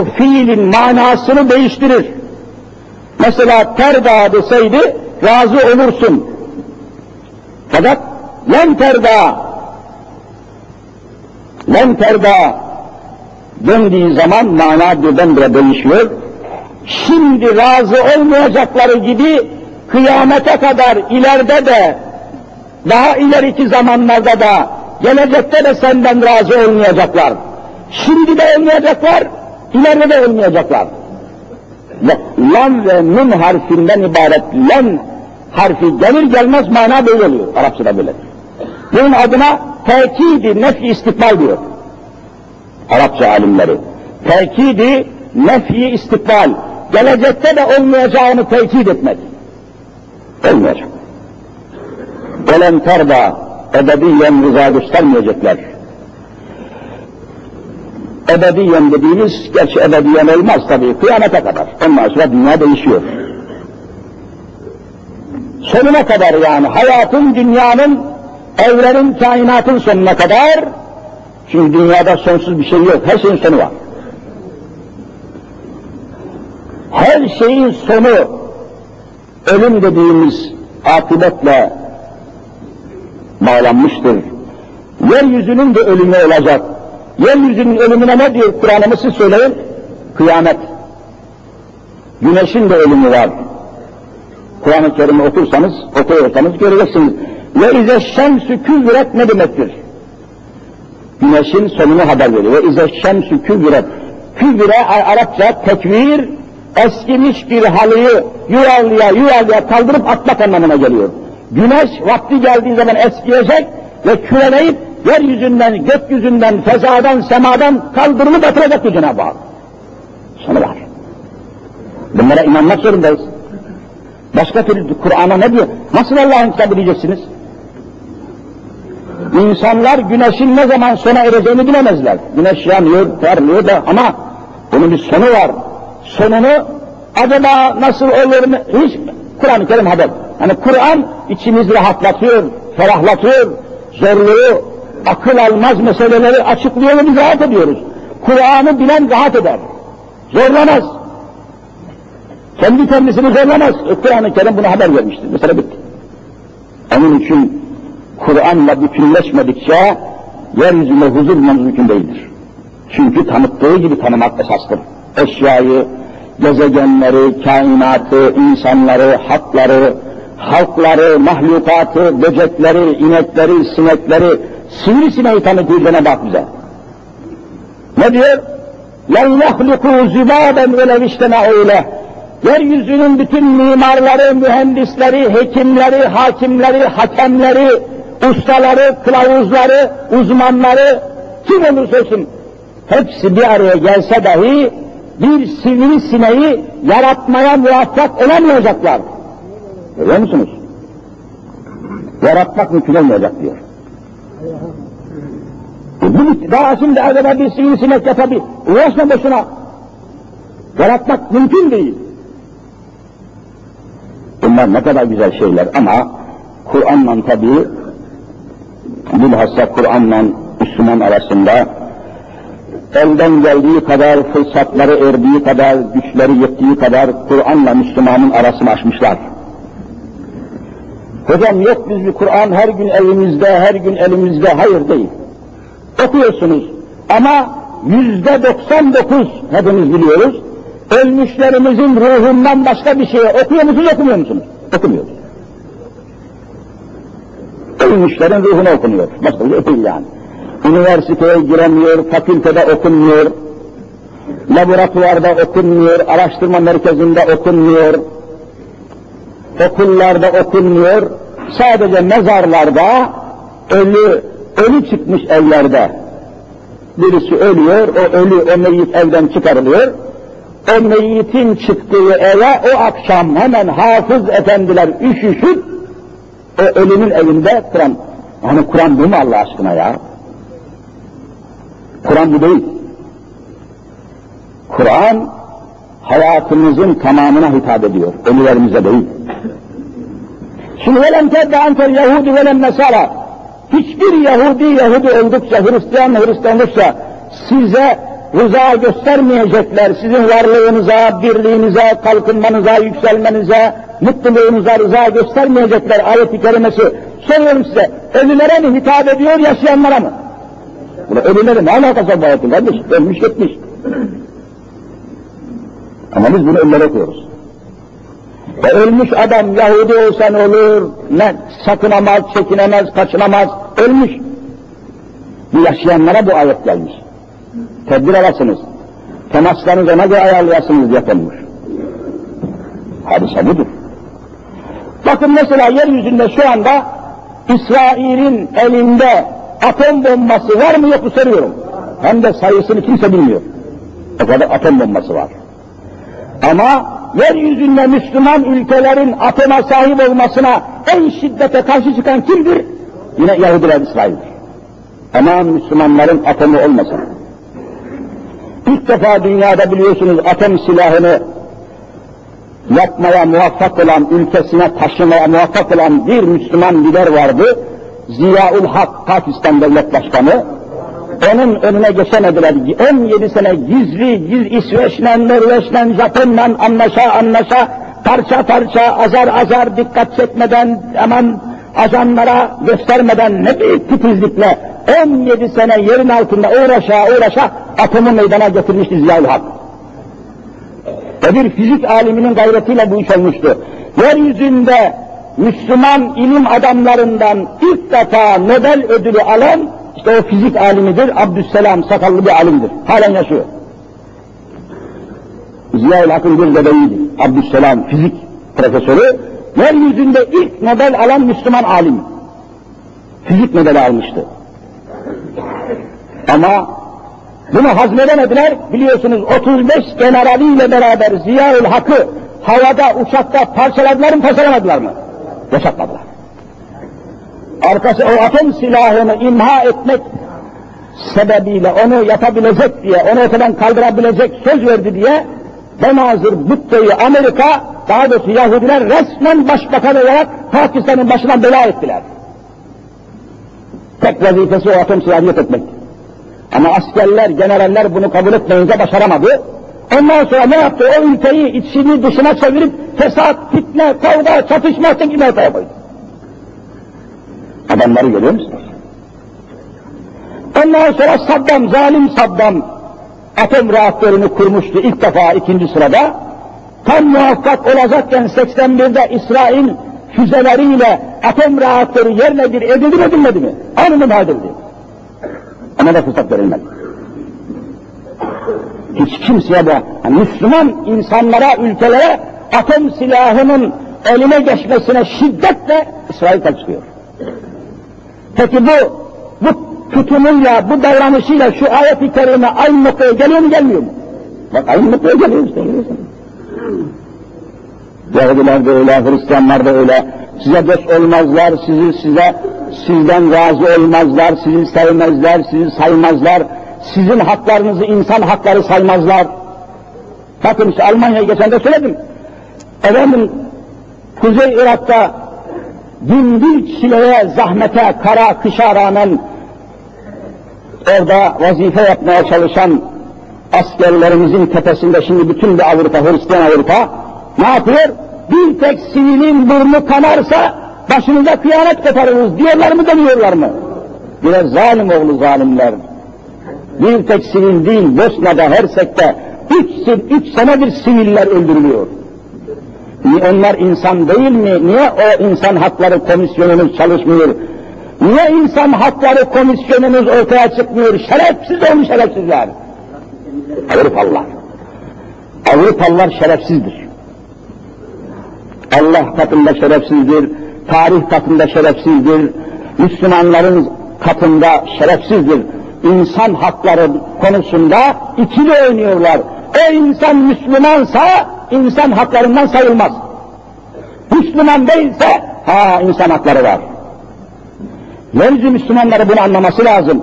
o 0.00 0.04
fiilin 0.04 0.62
manasını 0.62 1.50
değiştirir. 1.50 2.06
Mesela 3.18 3.74
terda 3.74 4.32
deseydi, 4.32 4.96
razı 5.24 5.56
olursun. 5.56 6.26
Fakat 7.68 7.98
len 8.52 8.74
terda, 8.74 9.36
len 11.74 11.94
terda 11.94 12.56
döndüğü 13.66 14.14
zaman 14.14 14.46
mana 14.46 15.02
birdenbire 15.02 15.54
değişiyor. 15.54 16.10
Şimdi 16.86 17.56
razı 17.56 17.96
olmayacakları 18.16 18.98
gibi 18.98 19.50
kıyamete 19.88 20.56
kadar 20.56 20.96
ileride 21.10 21.66
de 21.66 21.98
daha 22.90 23.16
ileriki 23.16 23.68
zamanlarda 23.68 24.40
da 24.40 24.70
gelecekte 25.02 25.64
de 25.64 25.74
senden 25.74 26.22
razı 26.26 26.68
olmayacaklar. 26.68 27.32
Şimdi 27.90 28.38
de 28.38 28.56
olmayacaklar, 28.58 29.24
ileride 29.74 30.10
de 30.10 30.26
olmayacaklar. 30.26 30.86
Lam 32.38 32.84
ve 32.88 33.04
nun 33.04 33.30
harfinden 33.30 34.02
ibaret 34.02 34.42
len 34.70 34.98
harfi 35.50 35.98
gelir 36.00 36.22
gelmez 36.22 36.68
mana 36.68 37.06
böyle 37.06 37.24
oluyor. 37.24 37.46
Arapçada 37.56 37.96
böyle. 37.96 38.12
Bunun 38.92 39.12
adına 39.12 39.60
tekidi 39.86 40.60
nefi 40.62 40.86
istikbal 40.86 41.38
diyor. 41.38 41.58
Arapça 42.90 43.30
alimleri. 43.30 43.76
Tekidi 44.28 45.08
nefi 45.34 45.90
istikbal. 45.90 46.50
Gelecekte 46.92 47.56
de 47.56 47.66
olmayacağını 47.78 48.48
tekit 48.48 48.88
etmek. 48.88 49.18
Olmayacak. 50.52 50.88
Gelen 52.46 52.78
terda 52.78 53.36
ebediyen 53.74 54.44
rıza 54.44 54.68
göstermeyecekler. 54.68 55.56
Ebediyen 58.30 58.92
dediğimiz, 58.92 59.52
gerçi 59.54 59.80
ebediyen 59.80 60.38
olmaz 60.38 60.60
tabii, 60.68 60.98
kıyamete 60.98 61.40
kadar. 61.40 61.66
Ondan 61.86 62.08
sonra 62.08 62.32
dünya 62.32 62.60
değişiyor. 62.60 63.02
Sonuna 65.62 66.06
kadar 66.06 66.34
yani, 66.34 66.66
hayatın, 66.66 67.34
dünyanın, 67.34 68.00
evrenin, 68.58 69.14
kainatın 69.14 69.78
sonuna 69.78 70.16
kadar, 70.16 70.64
çünkü 71.52 71.78
dünyada 71.78 72.16
sonsuz 72.16 72.58
bir 72.58 72.64
şey 72.64 72.78
yok, 72.78 73.00
her 73.06 73.18
şeyin 73.18 73.36
sonu 73.36 73.58
var. 73.58 73.68
Her 76.90 77.28
şeyin 77.28 77.70
sonu, 77.70 78.40
ölüm 79.46 79.82
dediğimiz 79.82 80.52
akıbetle 80.84 81.72
bağlanmıştır. 83.40 84.16
Yeryüzünün 85.12 85.74
de 85.74 85.80
ölümü 85.80 86.16
olacak. 86.26 86.62
Yeryüzünün 87.18 87.76
ölümüne 87.76 88.18
ne 88.18 88.34
diyor 88.34 88.52
Kur'an'ımız 88.60 89.00
siz 89.00 89.14
söyleyin? 89.14 89.54
Kıyamet. 90.14 90.56
Güneşin 92.22 92.70
de 92.70 92.74
ölümü 92.74 93.10
var. 93.10 93.30
Kur'an-ı 94.64 94.96
Kerim'i 94.96 95.22
okursanız, 95.22 95.74
okuyorsanız 96.00 96.58
göreceksiniz. 96.58 97.14
Ve 97.56 97.80
ize 97.80 98.00
şemsü 98.00 98.62
küvret 98.62 99.14
ne 99.14 99.28
demektir? 99.28 99.72
Güneşin 101.20 101.68
sonunu 101.68 102.08
haber 102.08 102.32
veriyor. 102.32 102.52
Ve 102.52 102.68
ize 102.68 103.00
şemsü 103.02 103.42
küvret. 103.42 103.84
Küvre 104.36 104.84
Arapça 104.84 105.62
tekvir, 105.64 106.28
eskimiş 106.76 107.50
bir 107.50 107.64
halıyı 107.64 108.24
yuvarlıya 108.48 109.10
yuvarlıya 109.10 109.68
kaldırıp 109.68 110.08
atmak 110.08 110.40
anlamına 110.40 110.76
geliyor. 110.76 111.08
Güneş 111.50 111.90
vakti 112.00 112.40
geldiği 112.40 112.76
zaman 112.76 112.96
eskiyecek 112.96 113.66
ve 114.06 114.22
küreleyip 114.22 114.76
yeryüzünden, 115.06 115.84
gökyüzünden, 115.84 116.62
fezadan, 116.62 117.20
semadan 117.20 117.92
kaldırılıp 117.94 118.44
atılacak 118.44 118.82
Cenab-ı 118.92 119.22
Hak. 119.22 119.36
Sonu 120.46 120.60
var. 120.60 120.76
Bunlara 122.14 122.42
inanmak 122.42 122.80
zorundayız. 122.80 123.20
Başka 124.36 124.62
türlü 124.62 124.94
Kur'an'a 124.98 125.36
ne 125.36 125.52
diyor? 125.52 125.66
Nasıl 125.94 126.16
Allah'ın 126.16 126.50
kitabı 126.50 126.76
diyeceksiniz? 126.76 127.20
İnsanlar 129.40 129.98
güneşin 129.98 130.56
ne 130.56 130.66
zaman 130.66 130.94
sona 130.94 131.18
ereceğini 131.24 131.66
bilemezler. 131.66 132.18
Güneş 132.36 132.66
yanıyor, 132.66 133.20
parlıyor 133.20 133.66
da 133.66 133.82
ama 133.86 134.14
bunun 134.72 134.90
bir 134.90 134.98
sonu 134.98 135.24
var. 135.24 135.50
Sonunu 136.04 136.66
acaba 137.16 137.80
nasıl 137.80 138.06
olur 138.06 138.46
mu? 138.48 138.56
Hiç 138.82 138.98
Kur'an-ı 139.40 139.66
Kerim 139.66 139.86
haber. 139.86 140.08
Yani 140.40 140.54
Kur'an 140.54 141.06
içimizi 141.28 141.74
rahatlatıyor, 141.74 142.42
ferahlatıyor, 142.76 143.50
zorluğu, 143.92 144.71
akıl 145.06 145.38
almaz 145.38 145.80
meseleleri 145.80 146.42
açıklıyor 146.42 146.98
ve 146.98 147.06
biz 147.06 147.16
rahat 147.16 147.42
ediyoruz. 147.42 147.78
Kur'an'ı 148.24 148.78
bilen 148.78 149.10
rahat 149.10 149.36
eder. 149.36 149.58
Zorlamaz. 150.32 150.84
Kendi 152.60 152.88
kendisini 152.88 153.32
zorlamaz. 153.32 153.74
E, 153.90 153.94
Kur'an-ı 153.94 154.34
Kerim 154.34 154.56
buna 154.56 154.70
haber 154.70 154.96
vermiştir. 154.96 155.28
Mesela 155.32 155.56
bitti. 155.56 155.76
Onun 156.98 157.18
için 157.18 157.62
Kur'an'la 158.18 158.82
bütünleşmedikçe 158.82 159.98
yeryüzünde 160.56 161.04
huzur 161.04 161.36
mümkün 161.36 161.88
değildir. 161.88 162.30
Çünkü 162.96 163.26
tanıttığı 163.26 163.76
gibi 163.76 164.00
tanımak 164.00 164.40
esastır. 164.40 164.78
Eşyayı, 165.16 165.84
gezegenleri, 166.40 167.42
kainatı, 167.42 168.34
insanları, 168.34 169.16
hakları, 169.28 169.94
halkları, 170.36 171.18
mahlukatı, 171.18 172.22
böcekleri, 172.22 172.92
inekleri, 172.92 173.74
sinekleri, 173.74 174.40
sivrisineği 174.85 175.43
tanıtıyor 175.43 175.79
Cenab-ı 175.79 176.09
Hak 176.09 176.25
bize. 176.25 176.43
Ne 177.97 178.13
diyor? 178.13 178.37
لَنْ 179.09 179.41
يَخْلِقُوا 179.41 179.99
زِبَابًا 180.15 180.63
وَلَوْ 180.77 180.99
اِجْتَمَعُوا 181.07 181.83
Yeryüzünün 182.45 183.19
bütün 183.19 183.45
mimarları, 183.45 184.35
mühendisleri, 184.35 185.33
hekimleri, 185.33 186.07
hakimleri, 186.07 186.83
hakemleri, 186.83 187.69
ustaları, 188.29 188.95
kılavuzları, 189.05 189.91
uzmanları, 190.19 190.99
kim 191.47 191.77
olursa 191.77 192.01
olsun, 192.01 192.27
hepsi 192.87 193.35
bir 193.35 193.53
araya 193.53 193.75
gelse 193.75 194.23
dahi 194.23 194.71
bir 195.19 195.47
sivri 195.47 196.01
sineği 196.01 196.65
yaratmaya 196.85 197.57
muvaffak 197.57 198.21
olamayacaklar. 198.25 199.01
Görüyor 199.97 200.17
musunuz? 200.17 200.49
Yaratmak 202.21 202.71
mümkün 202.71 202.95
olmayacak 202.95 203.31
diyor. 203.41 203.55
Bu, 206.02 206.50
daha 206.50 206.76
şimdi 206.76 207.00
acaba 207.00 207.38
bir 207.38 207.50
sivri 207.50 207.78
sinek 207.78 208.06
yapabilir. 208.06 208.42
Uğraşma 208.66 209.10
boşuna. 209.10 209.44
Yaratmak 210.78 211.32
mümkün 211.32 211.70
değil. 211.70 211.94
Bunlar 214.42 214.72
ne 214.72 214.82
kadar 214.82 215.04
güzel 215.04 215.38
şeyler 215.38 215.68
ama 215.74 216.10
Kur'an'la 216.64 217.26
tabi 217.26 217.46
bilhassa 219.12 219.72
Kur'an'la 219.72 220.22
Müslüman 220.60 221.00
arasında 221.00 221.66
elden 222.94 223.42
geldiği 223.42 223.84
kadar, 223.84 224.32
fırsatları 224.32 225.08
erdiği 225.08 225.44
kadar, 225.44 225.76
güçleri 225.94 226.38
yettiği 226.38 226.76
kadar 226.76 227.28
Kur'an'la 227.28 227.74
Müslümanın 227.74 228.30
arasını 228.30 228.70
açmışlar. 228.70 229.18
Hocam 231.26 231.60
yok 231.60 231.88
biz 231.90 232.06
bir 232.06 232.12
Kur'an 232.12 232.52
her 232.52 232.68
gün 232.68 232.88
elimizde, 232.88 233.60
her 233.60 233.74
gün 233.74 233.96
elimizde. 233.96 234.48
Hayır 234.48 234.88
değil. 234.88 235.08
Okuyorsunuz 236.06 236.64
ama 237.08 237.58
yüzde 237.86 238.42
99 238.42 239.28
hepimiz 239.50 239.94
biliyoruz. 239.94 240.40
Ölmüşlerimizin 240.90 241.96
ruhundan 241.96 242.64
başka 242.64 242.98
bir 242.98 243.06
şey 243.06 243.20
okuyor 243.44 243.62
musunuz, 243.62 243.88
okumuyor 243.92 244.18
musunuz? 244.18 244.42
Okumuyoruz. 244.76 245.10
Ölmüşlerin 247.86 248.42
ruhunu 248.44 248.70
okunuyor. 248.70 249.08
Bir 249.22 249.64
şey 249.64 249.74
yani. 249.82 250.04
Üniversiteye 250.64 251.40
giremiyor, 251.40 252.10
fakültede 252.10 252.72
okunmuyor, 252.74 253.26
laboratuvarda 254.50 255.36
okunmuyor, 255.44 256.00
araştırma 256.08 256.60
merkezinde 256.60 257.34
okunmuyor, 257.34 257.94
okullarda 259.70 260.30
okunmuyor, 260.40 261.02
sadece 261.58 262.00
mezarlarda 262.00 263.12
ölü, 263.70 264.22
ölü 264.56 264.90
çıkmış 264.90 265.22
evlerde. 265.24 265.92
Birisi 266.96 267.36
ölüyor, 267.36 267.88
o 267.88 268.16
ölü, 268.16 268.52
o 268.54 268.58
meyyit 268.58 268.96
evden 268.96 269.26
çıkarılıyor. 269.26 269.92
O 270.76 270.80
meyyitin 270.80 271.54
çıktığı 271.54 272.12
eve 272.12 272.60
o 272.74 272.78
akşam 272.78 273.36
hemen 273.36 273.68
hafız 273.68 274.28
efendiler 274.28 274.88
üşüşüp 275.00 275.64
o 276.60 276.62
ölünün 276.62 277.10
evinde 277.10 277.64
Kur'an. 277.72 277.96
Yani 278.46 278.66
Kur'an 278.66 278.98
bu 278.98 279.08
mu 279.08 279.16
Allah 279.16 279.36
aşkına 279.36 279.72
ya? 279.72 279.96
Kur'an 282.04 282.32
bu 282.32 282.40
değil. 282.40 282.64
Kur'an 284.68 285.28
hayatımızın 286.02 286.94
tamamına 286.94 287.52
hitap 287.52 287.84
ediyor. 287.84 288.12
Ölülerimize 288.26 288.84
değil. 288.84 289.06
Şimdi 290.84 291.02
velem 291.02 291.28
tedde 291.28 291.58
antel 291.58 291.94
Yahudi 291.94 292.34
velem 292.34 292.62
Nesara. 292.62 293.21
Hiçbir 293.72 294.12
Yahudi 294.12 294.64
Yahudi 294.64 295.10
oldukça, 295.10 295.64
Hristiyan 295.64 296.14
Hristiyan 296.14 296.58
olursa 296.60 296.96
size 297.48 297.98
rıza 298.34 298.74
göstermeyecekler. 298.74 299.92
Sizin 299.94 300.28
varlığınıza, 300.28 301.22
birliğinize, 301.22 302.00
kalkınmanıza, 302.04 302.76
yükselmenize, 302.76 303.74
mutluluğunuza 304.00 304.78
rıza 304.78 305.08
göstermeyecekler 305.08 306.00
ayet-i 306.04 306.40
kerimesi. 306.40 306.82
Soruyorum 307.28 307.64
size, 307.64 307.90
ölülere 308.14 308.58
mi 308.58 308.80
hitap 308.80 309.08
ediyor, 309.08 309.38
yaşayanlara 309.38 310.00
mı? 310.00 310.12
Buna 311.10 311.20
ölülere 311.20 311.64
ne 311.64 311.70
alakası 311.70 312.08
var 312.08 312.20
bu 312.22 312.24
ayetin 312.26 312.50
kardeş? 312.50 312.74
Ölmüş 312.90 313.18
gitmiş. 313.18 313.52
Ama 316.16 316.34
biz 316.34 316.46
bunu 316.46 316.58
ölülere 316.58 316.84
okuyoruz. 316.84 317.31
Ölmüş 318.72 319.12
adam 319.12 319.54
Yahudi 319.54 319.94
olsa 319.94 320.26
ne 320.26 320.46
olur, 320.46 320.90
ne 321.10 321.34
sakınamaz, 321.66 322.20
çekinemez, 322.34 322.94
kaçınamaz, 322.94 323.48
ölmüş. 323.76 324.10
Bu 325.52 325.60
yaşayanlara 325.60 326.26
bu 326.26 326.34
ayet 326.34 326.64
gelmiş. 326.64 326.92
Tedbir 327.88 328.14
alasınız. 328.14 328.58
Temaslarınızı 329.32 329.94
ona 329.94 330.06
göre 330.06 330.20
ayarlayasınız 330.20 330.90
yapılmış. 330.90 331.36
Hadise 333.04 333.46
budur. 333.46 333.66
Bakın 335.06 335.34
mesela 335.34 335.68
yeryüzünde 335.68 336.28
şu 336.28 336.50
anda 336.50 336.86
İsrail'in 337.48 338.50
elinde 338.56 339.24
atom 339.68 340.04
bombası 340.04 340.60
var 340.60 340.74
mı 340.74 340.88
yok 340.88 341.04
mu 341.04 341.10
soruyorum. 341.10 341.54
Hem 342.02 342.22
de 342.22 342.32
sayısını 342.32 342.82
kimse 342.82 343.12
bilmiyor. 343.12 343.40
O 344.22 344.26
kadar 344.26 344.50
atom 344.50 344.80
bombası 344.80 345.14
var. 345.14 345.28
Ama 346.50 347.01
yeryüzünde 347.14 347.86
Müslüman 347.86 348.44
ülkelerin 348.44 349.14
atoma 349.20 349.62
sahip 349.62 350.10
olmasına 350.10 350.62
en 350.94 351.10
şiddete 351.10 351.62
karşı 351.62 351.94
çıkan 351.96 352.24
kimdir? 352.24 352.64
Yine 353.18 353.36
Yahudiler 353.46 353.80
İsrail'dir. 353.80 354.32
Aman 355.14 355.46
Müslümanların 355.46 356.24
atomu 356.24 356.58
olmasın. 356.58 357.00
İlk 358.66 358.88
defa 358.88 359.24
dünyada 359.24 359.72
biliyorsunuz 359.72 360.18
atom 360.18 360.58
silahını 360.58 361.22
yapmaya 362.70 363.24
muvaffak 363.24 363.84
olan, 363.84 364.08
ülkesine 364.10 364.74
taşımaya 364.74 365.26
muvaffak 365.26 365.76
olan 365.76 366.06
bir 366.06 366.22
Müslüman 366.22 366.84
lider 366.84 367.12
vardı. 367.12 367.58
Ziyaul 368.08 368.66
Hak, 368.66 369.06
Pakistan 369.06 369.60
Devlet 369.60 369.92
Başkanı. 369.92 370.44
Onun 371.34 371.62
önüne 371.62 371.90
geçemediler. 371.90 372.54
17 372.90 373.28
sene 373.28 373.54
gizli, 373.54 374.28
giz 374.28 374.64
İsveç'le, 374.64 375.16
Norveç'le, 375.18 375.96
Japon'la 375.96 376.44
anlaşa 376.66 377.12
anlaşa, 377.12 377.68
parça 378.04 378.42
parça, 378.42 378.96
azar 378.96 379.28
azar, 379.28 379.76
dikkat 379.76 380.16
çekmeden, 380.16 380.82
hemen 380.94 381.40
ajanlara 381.76 382.56
göstermeden 382.66 383.44
ne 383.44 383.60
büyük 383.60 383.88
titizlikle 383.88 384.58
17 385.04 385.48
sene 385.48 385.82
yerin 385.82 386.08
altında 386.08 386.48
uğraşa 386.48 387.04
uğraşa 387.16 387.50
atomu 387.78 388.12
meydana 388.12 388.48
getirmişti 388.48 389.00
Ziyaül 389.00 389.24
Hak. 389.24 389.42
Ve 391.24 391.34
bir 391.34 391.50
fizik 391.50 391.84
aliminin 391.84 392.34
gayretiyle 392.34 392.90
bu 392.90 393.00
iş 393.00 393.10
olmuştu. 393.16 393.58
Yeryüzünde 394.02 394.94
Müslüman 395.36 396.14
ilim 396.16 396.46
adamlarından 396.46 397.48
ilk 397.62 397.92
defa 397.92 398.38
Nobel 398.38 398.84
ödülü 398.88 399.20
alan 399.20 399.81
işte 399.96 400.18
o 400.18 400.22
fizik 400.22 400.56
alimidir, 400.56 401.22
Abdüsselam 401.22 401.84
sakallı 401.84 402.26
bir 402.26 402.30
alimdir. 402.30 402.70
Halen 402.86 403.14
yaşıyor. 403.14 403.44
Ziya-ül 405.74 406.10
Hak'ın 406.10 406.38
bir 406.38 406.54
bebeğiydi. 406.54 406.98
Abdüsselam 407.18 407.86
fizik 407.86 408.14
profesörü. 408.56 409.16
Yeryüzünde 409.56 410.26
ilk 410.32 410.62
Nobel 410.62 411.00
alan 411.04 411.20
Müslüman 411.20 411.62
alim. 411.62 412.00
Fizik 413.24 413.54
Nobel'i 413.54 413.80
almıştı. 413.80 414.24
Ama 416.34 416.70
bunu 417.52 417.68
hazmedemediler. 417.68 418.56
Biliyorsunuz 418.72 419.22
35 419.40 419.76
generaliyle 419.98 420.70
beraber 420.70 421.10
Ziya-ül 421.10 421.64
Hak'ı 421.64 422.08
havada, 422.42 423.00
uçakta 423.00 423.52
parçaladılar 423.54 424.12
mı, 424.12 424.22
parçalamadılar 424.22 424.78
mı? 424.78 424.90
Yaşatmadılar. 425.52 426.11
Arkası 427.70 428.04
o 428.04 428.22
atom 428.22 428.54
silahını 428.54 429.14
imha 429.14 429.62
etmek 429.62 430.00
sebebiyle 431.14 431.72
onu 431.86 432.04
yapabilecek 432.04 432.82
diye, 432.82 432.96
onu 433.12 433.20
ortadan 433.20 433.52
kaldırabilecek 433.52 434.32
söz 434.44 434.66
verdi 434.66 434.94
diye 434.94 435.26
Benazır 435.82 436.50
Butte'yi 436.50 436.94
Amerika, 436.94 437.64
daha 437.88 438.10
doğrusu 438.10 438.30
Yahudiler 438.30 438.84
resmen 438.84 439.48
başbakan 439.48 439.96
olarak 439.96 440.28
Pakistan'ın 440.52 441.10
başına 441.10 441.42
bela 441.42 441.62
ettiler. 441.62 442.02
Tek 444.00 444.22
vazifesi 444.22 444.70
o 444.70 444.72
atom 444.72 445.02
silahını 445.02 445.26
yok 445.26 445.38
etmek. 445.38 445.62
Ama 446.56 446.68
askerler, 446.68 447.30
generaller 447.30 447.94
bunu 447.94 448.10
kabul 448.10 448.32
etmeyince 448.32 448.78
başaramadı. 448.78 449.42
Ondan 449.98 450.24
sonra 450.24 450.46
ne 450.46 450.56
yaptı? 450.56 450.90
O 450.98 451.02
ülkeyi 451.02 451.52
içini 451.52 452.02
dışına 452.02 452.36
çevirip 452.36 452.72
fesat, 452.98 453.36
fitne, 453.52 453.94
kavga, 454.02 454.46
çatışma 454.46 454.88
şeklinde 454.88 455.28
ortaya 455.28 455.52
koydu. 455.52 455.68
Adamları 457.76 458.06
görüyor 458.06 458.32
musunuz? 458.32 458.62
Ondan 460.64 460.92
sonra 460.92 461.18
Saddam, 461.18 461.68
zalim 461.68 462.10
Saddam 462.10 462.62
atom 463.36 463.72
reaktörünü 463.72 464.28
kurmuştu 464.28 464.78
ilk 464.78 465.02
defa 465.02 465.32
ikinci 465.32 465.68
sırada. 465.68 466.14
Tam 466.84 467.04
muvaffak 467.04 467.66
olacakken 467.66 468.26
81'de 468.26 469.14
İsrail 469.14 469.68
füzeleriyle 470.16 471.02
atom 471.24 471.60
reaktörü 471.60 472.10
yerle 472.10 472.52
bir 472.52 472.62
edildi 472.62 472.96
mi 472.96 473.02
edilmedi 473.02 473.40
mi? 473.40 473.54
Anında 473.76 474.20
edildi. 474.20 474.52
Ama 475.78 475.94
da 475.94 476.02
fırsat 476.02 476.32
verilmedi. 476.32 476.62
Hiç 478.94 479.18
kimseye 479.18 479.66
de 479.66 479.82
yani 480.04 480.18
Müslüman 480.18 480.68
insanlara, 480.86 481.56
ülkelere 481.56 482.20
atom 482.58 482.90
silahının 482.90 483.74
eline 484.06 484.40
geçmesine 484.40 485.04
şiddetle 485.04 485.86
İsrail 486.10 486.42
çıkıyor. 486.58 486.82
Peki 488.36 488.66
bu, 488.66 489.02
bu 489.40 489.50
tutumuyla, 489.92 490.70
bu 490.70 490.82
davranışıyla 490.82 491.52
şu 491.52 491.74
ayet-i 491.74 492.12
kerime 492.12 492.46
aynı 492.46 492.84
noktaya 492.84 493.12
geliyor 493.12 493.38
mu 493.40 493.50
gelmiyor 493.50 493.80
mu? 493.80 493.88
Bak 494.54 494.64
aynı 494.68 494.92
noktaya 494.92 495.14
geliyor 495.14 495.46
işte. 495.46 495.60
Yahudiler 498.14 498.66
de 498.66 498.70
öyle, 498.70 499.04
Hristiyanlar 499.04 499.64
da 499.64 499.70
öyle. 499.70 500.14
Size 500.44 500.66
dost 500.66 501.00
olmazlar, 501.00 501.54
sizi 501.66 501.92
size 502.02 502.34
sizden 502.86 503.32
razı 503.32 503.82
olmazlar, 503.82 504.34
sizi 504.44 504.66
sevmezler, 504.66 505.42
sizi 505.50 505.70
saymazlar. 505.70 506.42
Sizin 506.94 507.18
haklarınızı 507.18 507.84
insan 507.84 508.22
hakları 508.22 508.62
saymazlar. 508.62 509.26
Bakın 510.44 510.70
işte 510.70 510.84
Almanya'ya 510.84 511.22
geçen 511.22 511.50
de 511.50 511.58
söyledim. 511.58 511.96
Efendim, 512.84 513.32
Kuzey 514.20 514.52
Irak'ta 514.52 515.21
bin 516.08 516.42
bir 516.42 516.80
çileye, 516.80 517.28
zahmete, 517.36 517.94
kara, 518.02 518.40
kışa 518.40 518.74
rağmen 518.74 519.18
orada 520.90 521.36
vazife 521.40 521.82
yapmaya 521.82 522.24
çalışan 522.24 522.80
askerlerimizin 523.52 524.46
tepesinde 524.46 525.02
şimdi 525.02 525.28
bütün 525.28 525.58
bir 525.58 525.70
Avrupa, 525.70 525.98
Hristiyan 525.98 526.42
Avrupa 526.42 526.88
ne 527.38 527.48
yapıyor? 527.48 527.88
Bir 528.30 528.60
tek 528.60 528.80
sivilin 528.92 529.50
burnu 529.50 529.86
kanarsa 529.86 530.54
başınıza 530.90 531.36
kıyamet 531.36 531.88
koparırız 531.88 532.38
diyorlar 532.38 532.72
mı 532.72 532.86
demiyorlar 532.86 533.32
mı? 533.32 533.50
Biraz 534.22 534.50
zalim 534.50 534.90
oğlu 534.90 535.18
zalimler. 535.18 535.74
Bir 536.78 537.06
tek 537.06 537.24
sivil 537.24 537.66
değil, 537.66 537.98
Bosna'da, 537.98 538.42
Hersek'te 538.42 539.16
üç, 539.50 539.88
üç 540.10 540.34
senedir 540.34 540.70
siviller 540.70 541.26
öldürülüyor. 541.26 541.86
Onlar 543.04 543.54
insan 543.58 544.08
değil 544.08 544.30
mi? 544.30 544.66
Niye 544.66 544.90
o 544.90 545.22
insan 545.24 545.56
hakları 545.56 545.98
komisyonunuz 545.98 546.76
çalışmıyor? 546.76 547.34
Niye 548.00 548.30
insan 548.30 548.72
hakları 548.72 549.24
komisyonunuz 549.24 550.08
ortaya 550.08 550.56
çıkmıyor? 550.56 550.98
Şerefsiz 550.98 551.70
olmuş 551.70 551.88
şerefsizler. 551.88 552.48
Avrupalılar. 553.74 554.24
Avrupalılar 555.54 556.10
şerefsizdir. 556.10 556.82
Allah 558.80 559.14
katında 559.14 559.54
şerefsizdir, 559.54 560.30
tarih 560.68 561.08
katında 561.10 561.48
şerefsizdir, 561.48 562.30
Müslümanların 562.78 563.70
katında 564.00 564.64
şerefsizdir. 564.78 565.42
İnsan 565.82 566.34
hakları 566.34 566.90
konusunda 567.20 567.78
ikili 568.18 568.52
oynuyorlar. 568.68 569.20
O 569.58 569.72
insan 569.72 570.16
Müslümansa 570.16 571.02
insan 571.52 571.92
haklarından 571.92 572.46
sayılmaz. 572.46 572.92
Müslüman 574.10 574.66
değilse 574.66 575.06
ha 575.46 575.80
insan 575.82 576.10
hakları 576.10 576.44
var. 576.44 576.58
Yeryüzü 578.14 578.50
Müslümanları 578.50 579.08
bunu 579.08 579.20
anlaması 579.20 579.64
lazım. 579.64 580.02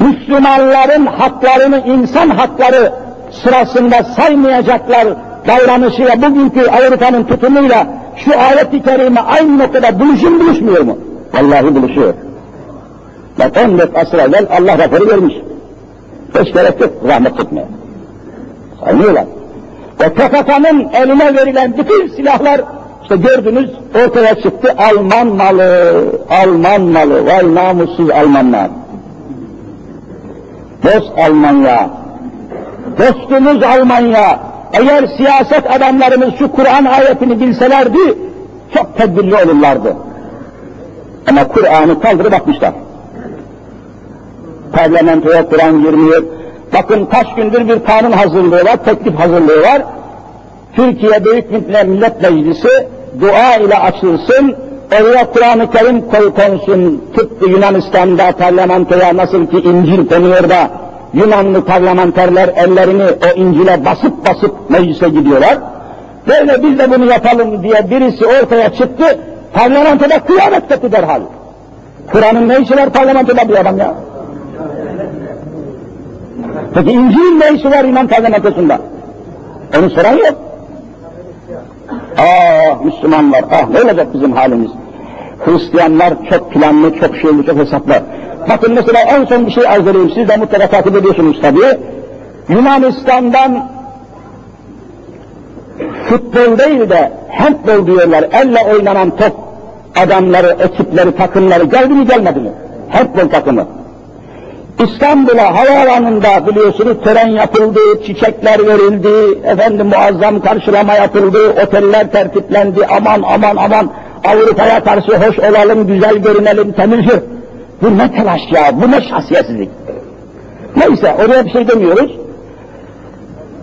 Müslümanların 0.00 1.06
haklarını 1.06 1.82
insan 1.86 2.28
hakları 2.28 2.92
sırasında 3.42 4.02
saymayacaklar 4.02 5.08
davranışıyla 5.46 6.22
bugünkü 6.22 6.66
Avrupa'nın 6.66 7.24
tutumuyla 7.24 7.86
şu 8.16 8.40
ayet-i 8.40 8.82
kerime 8.82 9.20
aynı 9.20 9.58
noktada 9.58 10.00
buluşur 10.00 10.30
mu 10.30 10.40
buluşmuyor 10.40 10.82
mu? 10.82 10.98
Vallahi 11.34 11.74
buluşuyor. 11.74 12.14
Bak 13.38 13.52
14 13.66 13.96
asır 13.96 14.18
evvel 14.18 14.46
Allah 14.58 14.78
raporu 14.78 15.08
vermiş. 15.08 15.34
Hiç 16.40 16.52
gerek 16.52 16.80
yok 16.80 16.90
rahmet 17.08 17.36
çekmeye. 17.38 17.66
Saymıyorlar. 18.84 19.24
O 20.06 20.10
PKK'nın 20.10 20.88
eline 20.92 21.34
verilen 21.34 21.74
bütün 21.78 22.08
silahlar 22.08 22.60
işte 23.02 23.16
gördünüz 23.16 23.70
ortaya 24.06 24.34
çıktı 24.34 24.74
Alman 24.78 25.26
malı, 25.26 26.04
Alman 26.42 26.80
malı, 26.80 27.26
vay 27.26 27.54
namussuz 27.54 28.10
Almanlar. 28.10 28.70
Dost 30.84 31.18
Almanya, 31.18 31.90
dostumuz 32.98 33.62
Almanya, 33.62 34.40
eğer 34.72 35.06
siyaset 35.16 35.70
adamlarımız 35.70 36.30
şu 36.38 36.52
Kur'an 36.52 36.84
ayetini 36.84 37.40
bilselerdi, 37.40 38.18
çok 38.74 38.96
tedbirli 38.96 39.34
olurlardı. 39.34 39.96
Ama 41.28 41.48
Kur'an'ı 41.48 42.00
kaldırıp 42.00 42.34
atmışlar. 42.34 42.72
Parlamentoya 44.72 45.48
Kur'an 45.48 45.82
girmiyor. 45.82 46.22
Bakın 46.74 47.06
kaç 47.06 47.34
gündür 47.34 47.68
bir 47.68 47.84
kanun 47.84 48.12
hazırlığı 48.12 48.64
var, 48.64 48.84
teklif 48.84 49.18
hazırlığı 49.18 49.62
var. 49.62 49.82
Türkiye 50.76 51.24
Büyük 51.24 51.50
Millet 51.86 52.22
Meclisi 52.22 52.88
dua 53.20 53.56
ile 53.56 53.78
açılsın, 53.78 54.56
oraya 55.00 55.32
Kur'an-ı 55.32 55.70
Kerim 55.70 56.00
koy 56.00 56.34
konsun. 56.34 57.04
Tıpkı 57.16 57.48
Yunanistan'da 57.50 58.32
parlamentoya 58.32 59.16
nasıl 59.16 59.46
ki 59.46 59.56
İncil 59.56 60.08
konuyor 60.08 60.48
da 60.48 60.70
Yunanlı 61.14 61.64
parlamenterler 61.64 62.48
ellerini 62.48 63.04
o 63.04 63.38
İncil'e 63.38 63.84
basıp 63.84 64.28
basıp 64.28 64.70
meclise 64.70 65.08
gidiyorlar. 65.08 65.58
Böyle 66.28 66.62
biz 66.62 66.78
de 66.78 66.90
bunu 66.90 67.04
yapalım 67.04 67.62
diye 67.62 67.90
birisi 67.90 68.26
ortaya 68.26 68.72
çıktı, 68.72 69.18
parlamentoda 69.54 70.18
kıyamet 70.20 70.92
derhal. 70.92 71.20
Kur'an'ın 72.12 72.48
ne 72.48 72.60
işi 72.60 72.76
var 72.76 72.90
parlamentoda 72.90 73.48
bir 73.48 73.60
adam 73.60 73.78
ya? 73.78 73.94
Peki 76.74 76.90
İncil'in 76.90 77.40
ne 77.40 77.58
işi 77.58 77.70
var 77.70 77.84
iman 77.84 78.06
parlamentosunda? 78.06 78.78
Onu 79.78 79.90
soran 79.90 80.16
yok. 80.16 80.34
Ah 82.18 82.84
Müslümanlar, 82.84 83.44
ah 83.50 83.68
ne 83.68 83.82
olacak 83.82 84.14
bizim 84.14 84.32
halimiz? 84.32 84.70
Hristiyanlar 85.44 86.14
çok 86.30 86.52
planlı, 86.52 86.98
çok 87.00 87.16
şeyli, 87.16 87.46
çok 87.46 87.56
hesaplı. 87.56 87.94
Bakın 88.48 88.72
mesela 88.74 89.00
en 89.00 89.24
son 89.24 89.46
bir 89.46 89.50
şey 89.52 89.68
arz 89.68 89.88
edeyim, 89.88 90.10
siz 90.14 90.28
de 90.28 90.36
mutlaka 90.36 90.66
takip 90.66 90.96
ediyorsunuz 90.96 91.38
tabii. 91.42 91.78
Yunanistan'dan 92.48 93.68
futbol 96.08 96.58
değil 96.58 96.90
de 96.90 97.12
handball 97.30 97.86
diyorlar, 97.86 98.24
elle 98.32 98.74
oynanan 98.74 99.10
top 99.16 99.32
adamları, 99.96 100.56
ekipleri, 100.60 101.16
takımları 101.16 101.64
geldi 101.64 101.94
mi 101.94 102.06
gelmedi 102.06 102.40
mi? 102.40 102.50
Handball 102.90 103.28
takımı. 103.28 103.66
İstanbul'a 104.78 105.54
havaalanında 105.54 106.46
biliyorsunuz 106.46 106.96
tören 107.04 107.28
yapıldı, 107.28 107.80
çiçekler 108.06 108.66
verildi, 108.66 109.38
efendim 109.44 109.86
muazzam 109.86 110.40
karşılama 110.40 110.94
yapıldı, 110.94 111.38
oteller 111.66 112.12
tertiplendi, 112.12 112.86
aman 112.86 113.22
aman 113.34 113.56
aman 113.56 113.90
Avrupa'ya 114.24 114.84
karşı 114.84 115.16
hoş 115.16 115.38
olalım, 115.38 115.86
güzel 115.86 116.16
görünelim, 116.16 116.72
temizdir. 116.72 117.20
Bu 117.82 117.98
ne 117.98 118.12
telaş 118.12 118.40
ya, 118.52 118.82
bu 118.82 118.90
ne 118.90 119.00
şahsiyetsizlik. 119.08 119.70
Neyse, 120.76 121.16
oraya 121.24 121.44
bir 121.46 121.50
şey 121.50 121.68
demiyoruz. 121.68 122.12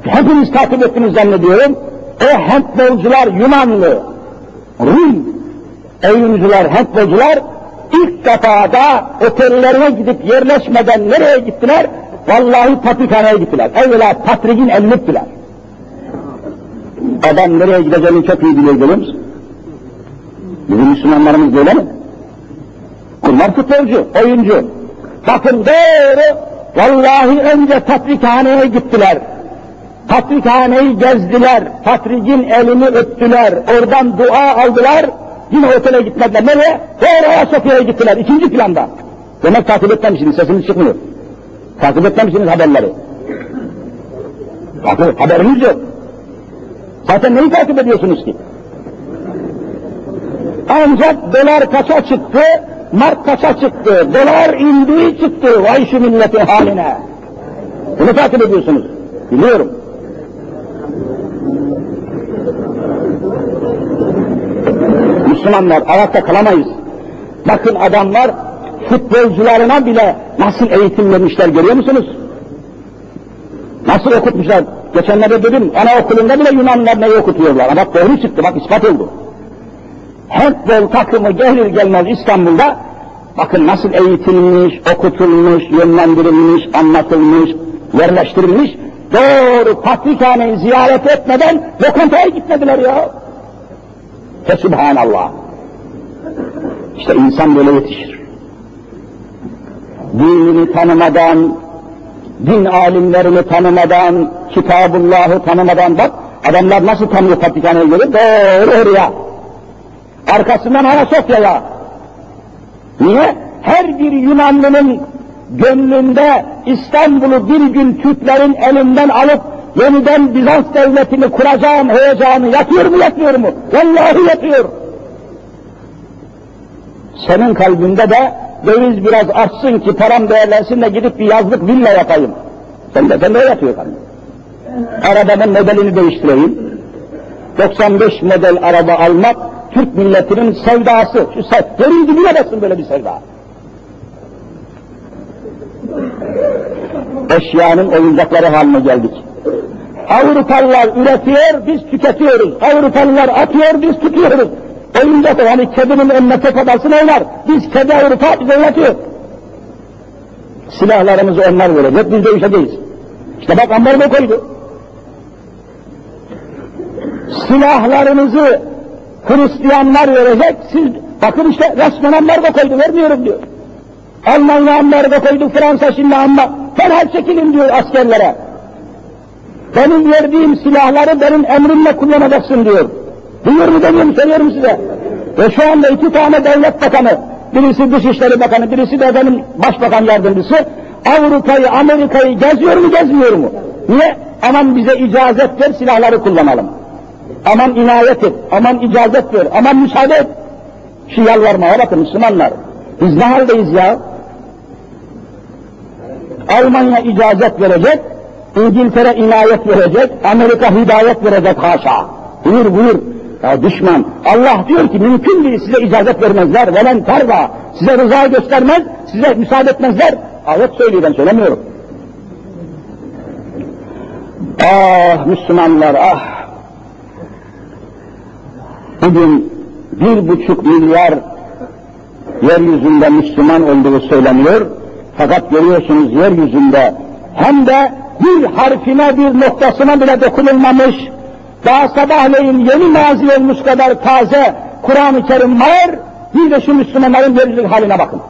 Hepiniz 0.03 0.51
takip 0.51 0.85
ettiniz 0.85 1.13
zannediyorum. 1.13 1.75
O 2.23 2.51
handbolcular 2.51 3.27
Yunanlı, 3.27 3.99
Rum 4.79 5.25
oyuncular, 6.09 6.69
handbolcular 6.69 7.39
ilk 7.93 8.25
defa 8.25 8.71
da 8.71 9.05
otellerine 9.27 9.89
gidip 9.89 10.25
yerleşmeden 10.25 11.09
nereye 11.09 11.37
gittiler? 11.37 11.87
Vallahi 12.27 12.81
patrikhaneye 12.83 13.37
gittiler. 13.37 13.69
Evvela 13.75 14.13
patrikin 14.25 14.69
elini 14.69 14.93
öptüler. 14.93 15.23
Adam 17.33 17.59
nereye 17.59 17.81
gideceğini 17.81 18.25
çok 18.25 18.43
iyi 18.43 18.57
biliyor 18.57 18.75
biliyor 18.75 18.97
musun? 18.97 19.19
Bizim 20.69 20.85
Müslümanlarımız 20.85 21.55
böyle 21.55 21.73
mi? 21.73 21.85
Bunlar 23.27 23.55
futbolcu, 23.55 24.07
oyuncu. 24.23 24.65
Bakın 25.27 25.65
doğru, 25.65 26.37
vallahi 26.75 27.39
önce 27.39 27.79
patrikhaneye 27.79 28.65
gittiler. 28.65 29.17
Patrikhaneyi 30.07 30.97
gezdiler, 30.97 31.63
patrikin 31.83 32.43
elini 32.43 32.85
öptüler, 32.85 33.53
oradan 33.53 34.17
dua 34.17 34.55
aldılar, 34.63 35.05
Yine 35.51 35.67
otele 35.67 36.01
gitmediler. 36.01 36.45
Nereye? 36.45 36.81
Doğru 37.01 37.29
Ayasofya'ya 37.29 37.81
gittiler. 37.81 38.17
ikinci 38.17 38.49
planda. 38.49 38.89
Demek 39.43 39.67
takip 39.67 39.91
etmemişsiniz. 39.91 40.35
Sesiniz 40.35 40.65
çıkmıyor. 40.65 40.95
Takip 41.81 42.05
etmemişsiniz 42.05 42.47
haberleri. 42.49 42.93
Takip, 44.85 45.19
haberiniz 45.19 45.61
yok. 45.61 45.75
Zaten 47.07 47.35
neyi 47.35 47.49
takip 47.49 47.79
ediyorsunuz 47.79 48.25
ki? 48.25 48.35
Ancak 50.69 51.33
dolar 51.33 51.71
kaça 51.71 52.01
çıktı, 52.05 52.39
mark 52.91 53.25
kaça 53.25 53.59
çıktı, 53.59 54.07
dolar 54.13 54.53
indi 54.53 55.19
çıktı, 55.19 55.63
vay 55.63 55.85
şu 55.85 55.99
milletin 55.99 56.39
haline. 56.39 56.97
Bunu 57.99 58.13
takip 58.13 58.41
ediyorsunuz. 58.41 58.85
Biliyorum. 59.31 59.71
Müslümanlar 65.29 65.83
ayakta 65.87 66.23
kalamayız. 66.23 66.67
Bakın 67.47 67.75
adamlar 67.75 68.31
futbolcularına 68.89 69.85
bile 69.85 70.15
nasıl 70.39 70.71
eğitim 70.71 71.11
vermişler 71.11 71.49
görüyor 71.49 71.73
musunuz? 71.73 72.05
Nasıl 73.87 74.11
okutmuşlar? 74.11 74.63
Geçenlerde 74.93 75.43
dedim, 75.43 75.71
anaokulunda 75.75 76.39
bile 76.39 76.49
Yunanlar 76.55 77.01
neyi 77.01 77.13
okutuyorlar. 77.13 77.75
Bak 77.75 77.87
doğru 77.93 78.21
çıktı, 78.21 78.43
bak 78.43 78.57
ispat 78.61 78.85
oldu. 78.85 79.09
Handball 80.29 80.87
takımı 80.87 81.31
gelir 81.31 81.65
gelmez 81.65 82.19
İstanbul'da, 82.19 82.77
bakın 83.37 83.67
nasıl 83.67 83.93
eğitilmiş, 83.93 84.81
okutulmuş, 84.95 85.63
yönlendirilmiş, 85.71 86.63
anlatılmış, 86.73 87.51
yerleştirilmiş, 87.99 88.71
doğru 89.13 89.81
patrikhaneyi 89.81 90.57
ziyaret 90.57 91.11
etmeden 91.11 91.71
lokantaya 91.83 92.27
gitmediler 92.27 92.79
ya. 92.79 93.09
Fesubhanallah. 94.45 95.31
İşte 96.97 97.15
insan 97.15 97.55
böyle 97.55 97.71
yetişir. 97.71 98.19
Dinini 100.13 100.71
tanımadan, 100.71 101.55
din 102.45 102.65
alimlerini 102.65 103.43
tanımadan, 103.43 104.31
Kitabullah'ı 104.53 105.43
tanımadan 105.45 105.97
bak, 105.97 106.11
adamlar 106.49 106.85
nasıl 106.85 107.07
tanıyor 107.07 107.35
Patrikhane'ye 107.35 107.85
gelir? 107.85 108.13
Doğru 108.13 108.81
oraya. 108.81 109.11
Arkasından 110.33 110.83
Ayasofya'ya. 110.83 111.63
Niye? 112.99 113.35
Her 113.61 113.99
bir 113.99 114.11
Yunanlının 114.11 114.99
gönlünde 115.49 116.45
İstanbul'u 116.65 117.49
bir 117.49 117.73
gün 117.73 117.93
Türklerin 117.93 118.53
elinden 118.53 119.09
alıp 119.09 119.41
yeniden 119.75 120.35
Bizans 120.35 120.65
devletini 120.73 121.29
kuracağım 121.29 121.89
heyecanı 121.89 122.47
yatıyor 122.47 122.85
mu 122.85 122.97
yatmıyor 122.97 123.35
mu? 123.35 123.47
Vallahi 123.73 124.27
yatıyor. 124.27 124.65
Senin 127.27 127.53
kalbinde 127.53 128.09
de 128.09 128.33
döviz 128.65 129.05
biraz 129.05 129.29
artsın 129.33 129.79
ki 129.79 129.95
param 129.95 130.29
değerlensin 130.29 130.81
de 130.81 130.89
gidip 130.89 131.19
bir 131.19 131.25
yazlık 131.25 131.67
villa 131.67 131.89
yapayım. 131.89 132.31
Sen 132.93 133.09
de, 133.09 133.17
sen 133.19 133.33
de 133.33 133.39
yatıyor 133.39 133.75
kalbin. 133.75 133.97
Arabamın 135.11 135.49
modelini 135.49 135.95
değiştireyim. 135.95 136.79
95 137.57 138.21
model 138.21 138.57
araba 138.61 138.93
almak 138.93 139.37
Türk 139.73 139.95
milletinin 139.95 140.57
sevdası. 140.65 141.27
Şu 141.33 141.43
sev, 141.43 141.63
yerin 141.79 142.07
dibine 142.07 142.35
basın 142.35 142.61
böyle 142.61 142.77
bir 142.77 142.85
sevda. 142.85 143.13
Eşyanın 147.37 147.87
oyuncakları 147.87 148.45
haline 148.45 148.79
geldik. 148.79 149.11
Avrupalılar 150.09 150.87
üretiyor, 150.95 151.67
biz 151.67 151.91
tüketiyoruz. 151.91 152.53
Avrupalılar 152.61 153.29
atıyor, 153.29 153.81
biz 153.81 153.99
tutuyoruz. 153.99 154.47
Oyuncak 155.03 155.49
hani 155.49 155.71
kedinin 155.75 156.09
önüne 156.09 156.41
top 156.41 156.57
atarsın 156.57 156.91
oynar. 156.91 157.23
Biz 157.47 157.69
kedi 157.69 157.93
Avrupa 157.93 158.39
bize 158.39 158.57
oynatıyor. 158.57 158.95
Silahlarımızı 160.79 161.41
onlar 161.49 161.75
verecek, 161.75 162.11
biz 162.11 162.25
dövüşeceğiz. 162.25 162.69
İşte 163.41 163.57
bak 163.57 163.71
ambargo 163.71 164.09
koydu. 164.09 164.45
Silahlarınızı 167.47 168.61
Hristiyanlar 169.27 170.15
verecek, 170.15 170.55
siz 170.71 170.87
bakın 171.21 171.51
işte 171.51 171.75
resmen 171.77 172.11
ambargo 172.11 172.53
koydu, 172.53 172.79
vermiyorum 172.79 173.25
diyor. 173.25 173.39
Almanya 174.25 174.79
ambargo 174.79 175.19
koydu, 175.27 175.49
Fransa 175.49 175.91
şimdi 175.91 176.15
amma, 176.15 176.49
derhal 176.77 177.11
çekilin 177.11 177.53
diyor 177.53 177.69
askerlere. 177.69 178.35
Benim 179.75 180.11
verdiğim 180.11 180.55
silahları 180.55 181.21
benim 181.21 181.45
emrimle 181.45 181.95
kullanacaksın 181.95 182.65
diyor. 182.65 182.89
Duyuyor 183.45 183.67
mu 183.67 183.81
demiyorum, 183.81 184.15
söylüyorum 184.15 184.51
size. 184.51 184.79
Ve 185.37 185.51
şu 185.51 185.71
anda 185.71 185.89
iki 185.89 186.11
tane 186.11 186.45
devlet 186.45 186.81
bakanı, 186.81 187.17
birisi 187.55 187.91
Dışişleri 187.91 188.39
Bakanı, 188.39 188.71
birisi 188.71 188.99
de 188.99 189.15
benim 189.15 189.43
Başbakan 189.57 190.05
Yardımcısı, 190.05 190.55
Avrupa'yı, 191.05 191.69
Amerika'yı 191.69 192.39
geziyor 192.39 192.77
mu, 192.77 192.91
gezmiyor 192.91 193.33
mu? 193.33 193.51
Niye? 193.89 194.17
Aman 194.49 194.75
bize 194.75 194.95
icazet 194.95 195.61
ver, 195.61 195.73
silahları 195.77 196.19
kullanalım. 196.21 196.67
Aman 197.53 197.75
inayet 197.75 198.23
et, 198.23 198.33
aman 198.51 198.79
icazet 198.79 199.33
ver, 199.33 199.47
aman 199.57 199.75
müsaade 199.75 200.13
et. 200.13 200.27
Şu 201.15 201.21
yalvarmaya 201.21 201.79
bakın 201.79 201.99
Müslümanlar. 201.99 202.51
Biz 203.01 203.15
ne 203.15 203.23
haldeyiz 203.23 203.73
ya? 203.73 203.99
Almanya 206.59 206.99
icazet 206.99 207.61
verecek, 207.61 207.99
İngiltere 208.59 209.13
inayet 209.13 209.67
verecek, 209.67 210.11
Amerika 210.31 210.71
hidayet 210.71 211.25
verecek 211.25 211.63
haşa. 211.63 212.05
Buyur 212.45 212.73
buyur. 212.73 212.99
Ya 213.43 213.63
düşman, 213.63 214.05
Allah 214.25 214.65
diyor 214.67 214.87
ki 214.87 214.99
mümkün 214.99 215.43
değil 215.43 215.59
size 215.59 215.81
icazet 215.81 216.21
vermezler, 216.21 216.75
velen 216.75 217.03
terva, 217.03 217.51
size 217.79 217.97
rıza 217.97 218.27
göstermez, 218.27 218.81
size 219.11 219.33
müsaade 219.33 219.69
etmezler. 219.69 220.15
Ayet 220.47 220.73
söylüyor 220.73 221.03
ben 221.03 221.13
söylemiyorum. 221.13 221.59
Ah 224.63 225.25
Müslümanlar 225.25 225.95
ah! 225.95 226.39
Bugün 229.01 229.53
bir 229.91 230.27
buçuk 230.27 230.65
milyar 230.65 231.13
yeryüzünde 232.41 233.09
Müslüman 233.09 233.69
olduğu 233.69 233.99
söyleniyor. 233.99 234.65
Fakat 235.17 235.51
görüyorsunuz 235.51 236.13
yeryüzünde 236.13 236.93
hem 237.33 237.67
de 237.67 237.91
bir 238.19 238.45
harfine 238.45 239.17
bir 239.17 239.41
noktasına 239.41 240.01
bile 240.01 240.21
dokunulmamış, 240.21 240.95
daha 241.65 241.87
sabahleyin 241.87 242.59
yeni 242.59 242.93
nazil 242.93 243.29
olmuş 243.37 243.63
kadar 243.63 244.03
taze 244.03 244.55
Kur'an-ı 244.81 245.25
Kerim 245.25 245.61
var, 245.61 245.89
bir 246.35 246.51
de 246.51 246.61
şu 246.61 246.73
Müslümanların 246.73 247.35
yeryüzü 247.35 247.65
haline 247.65 247.99
bakın. 247.99 248.21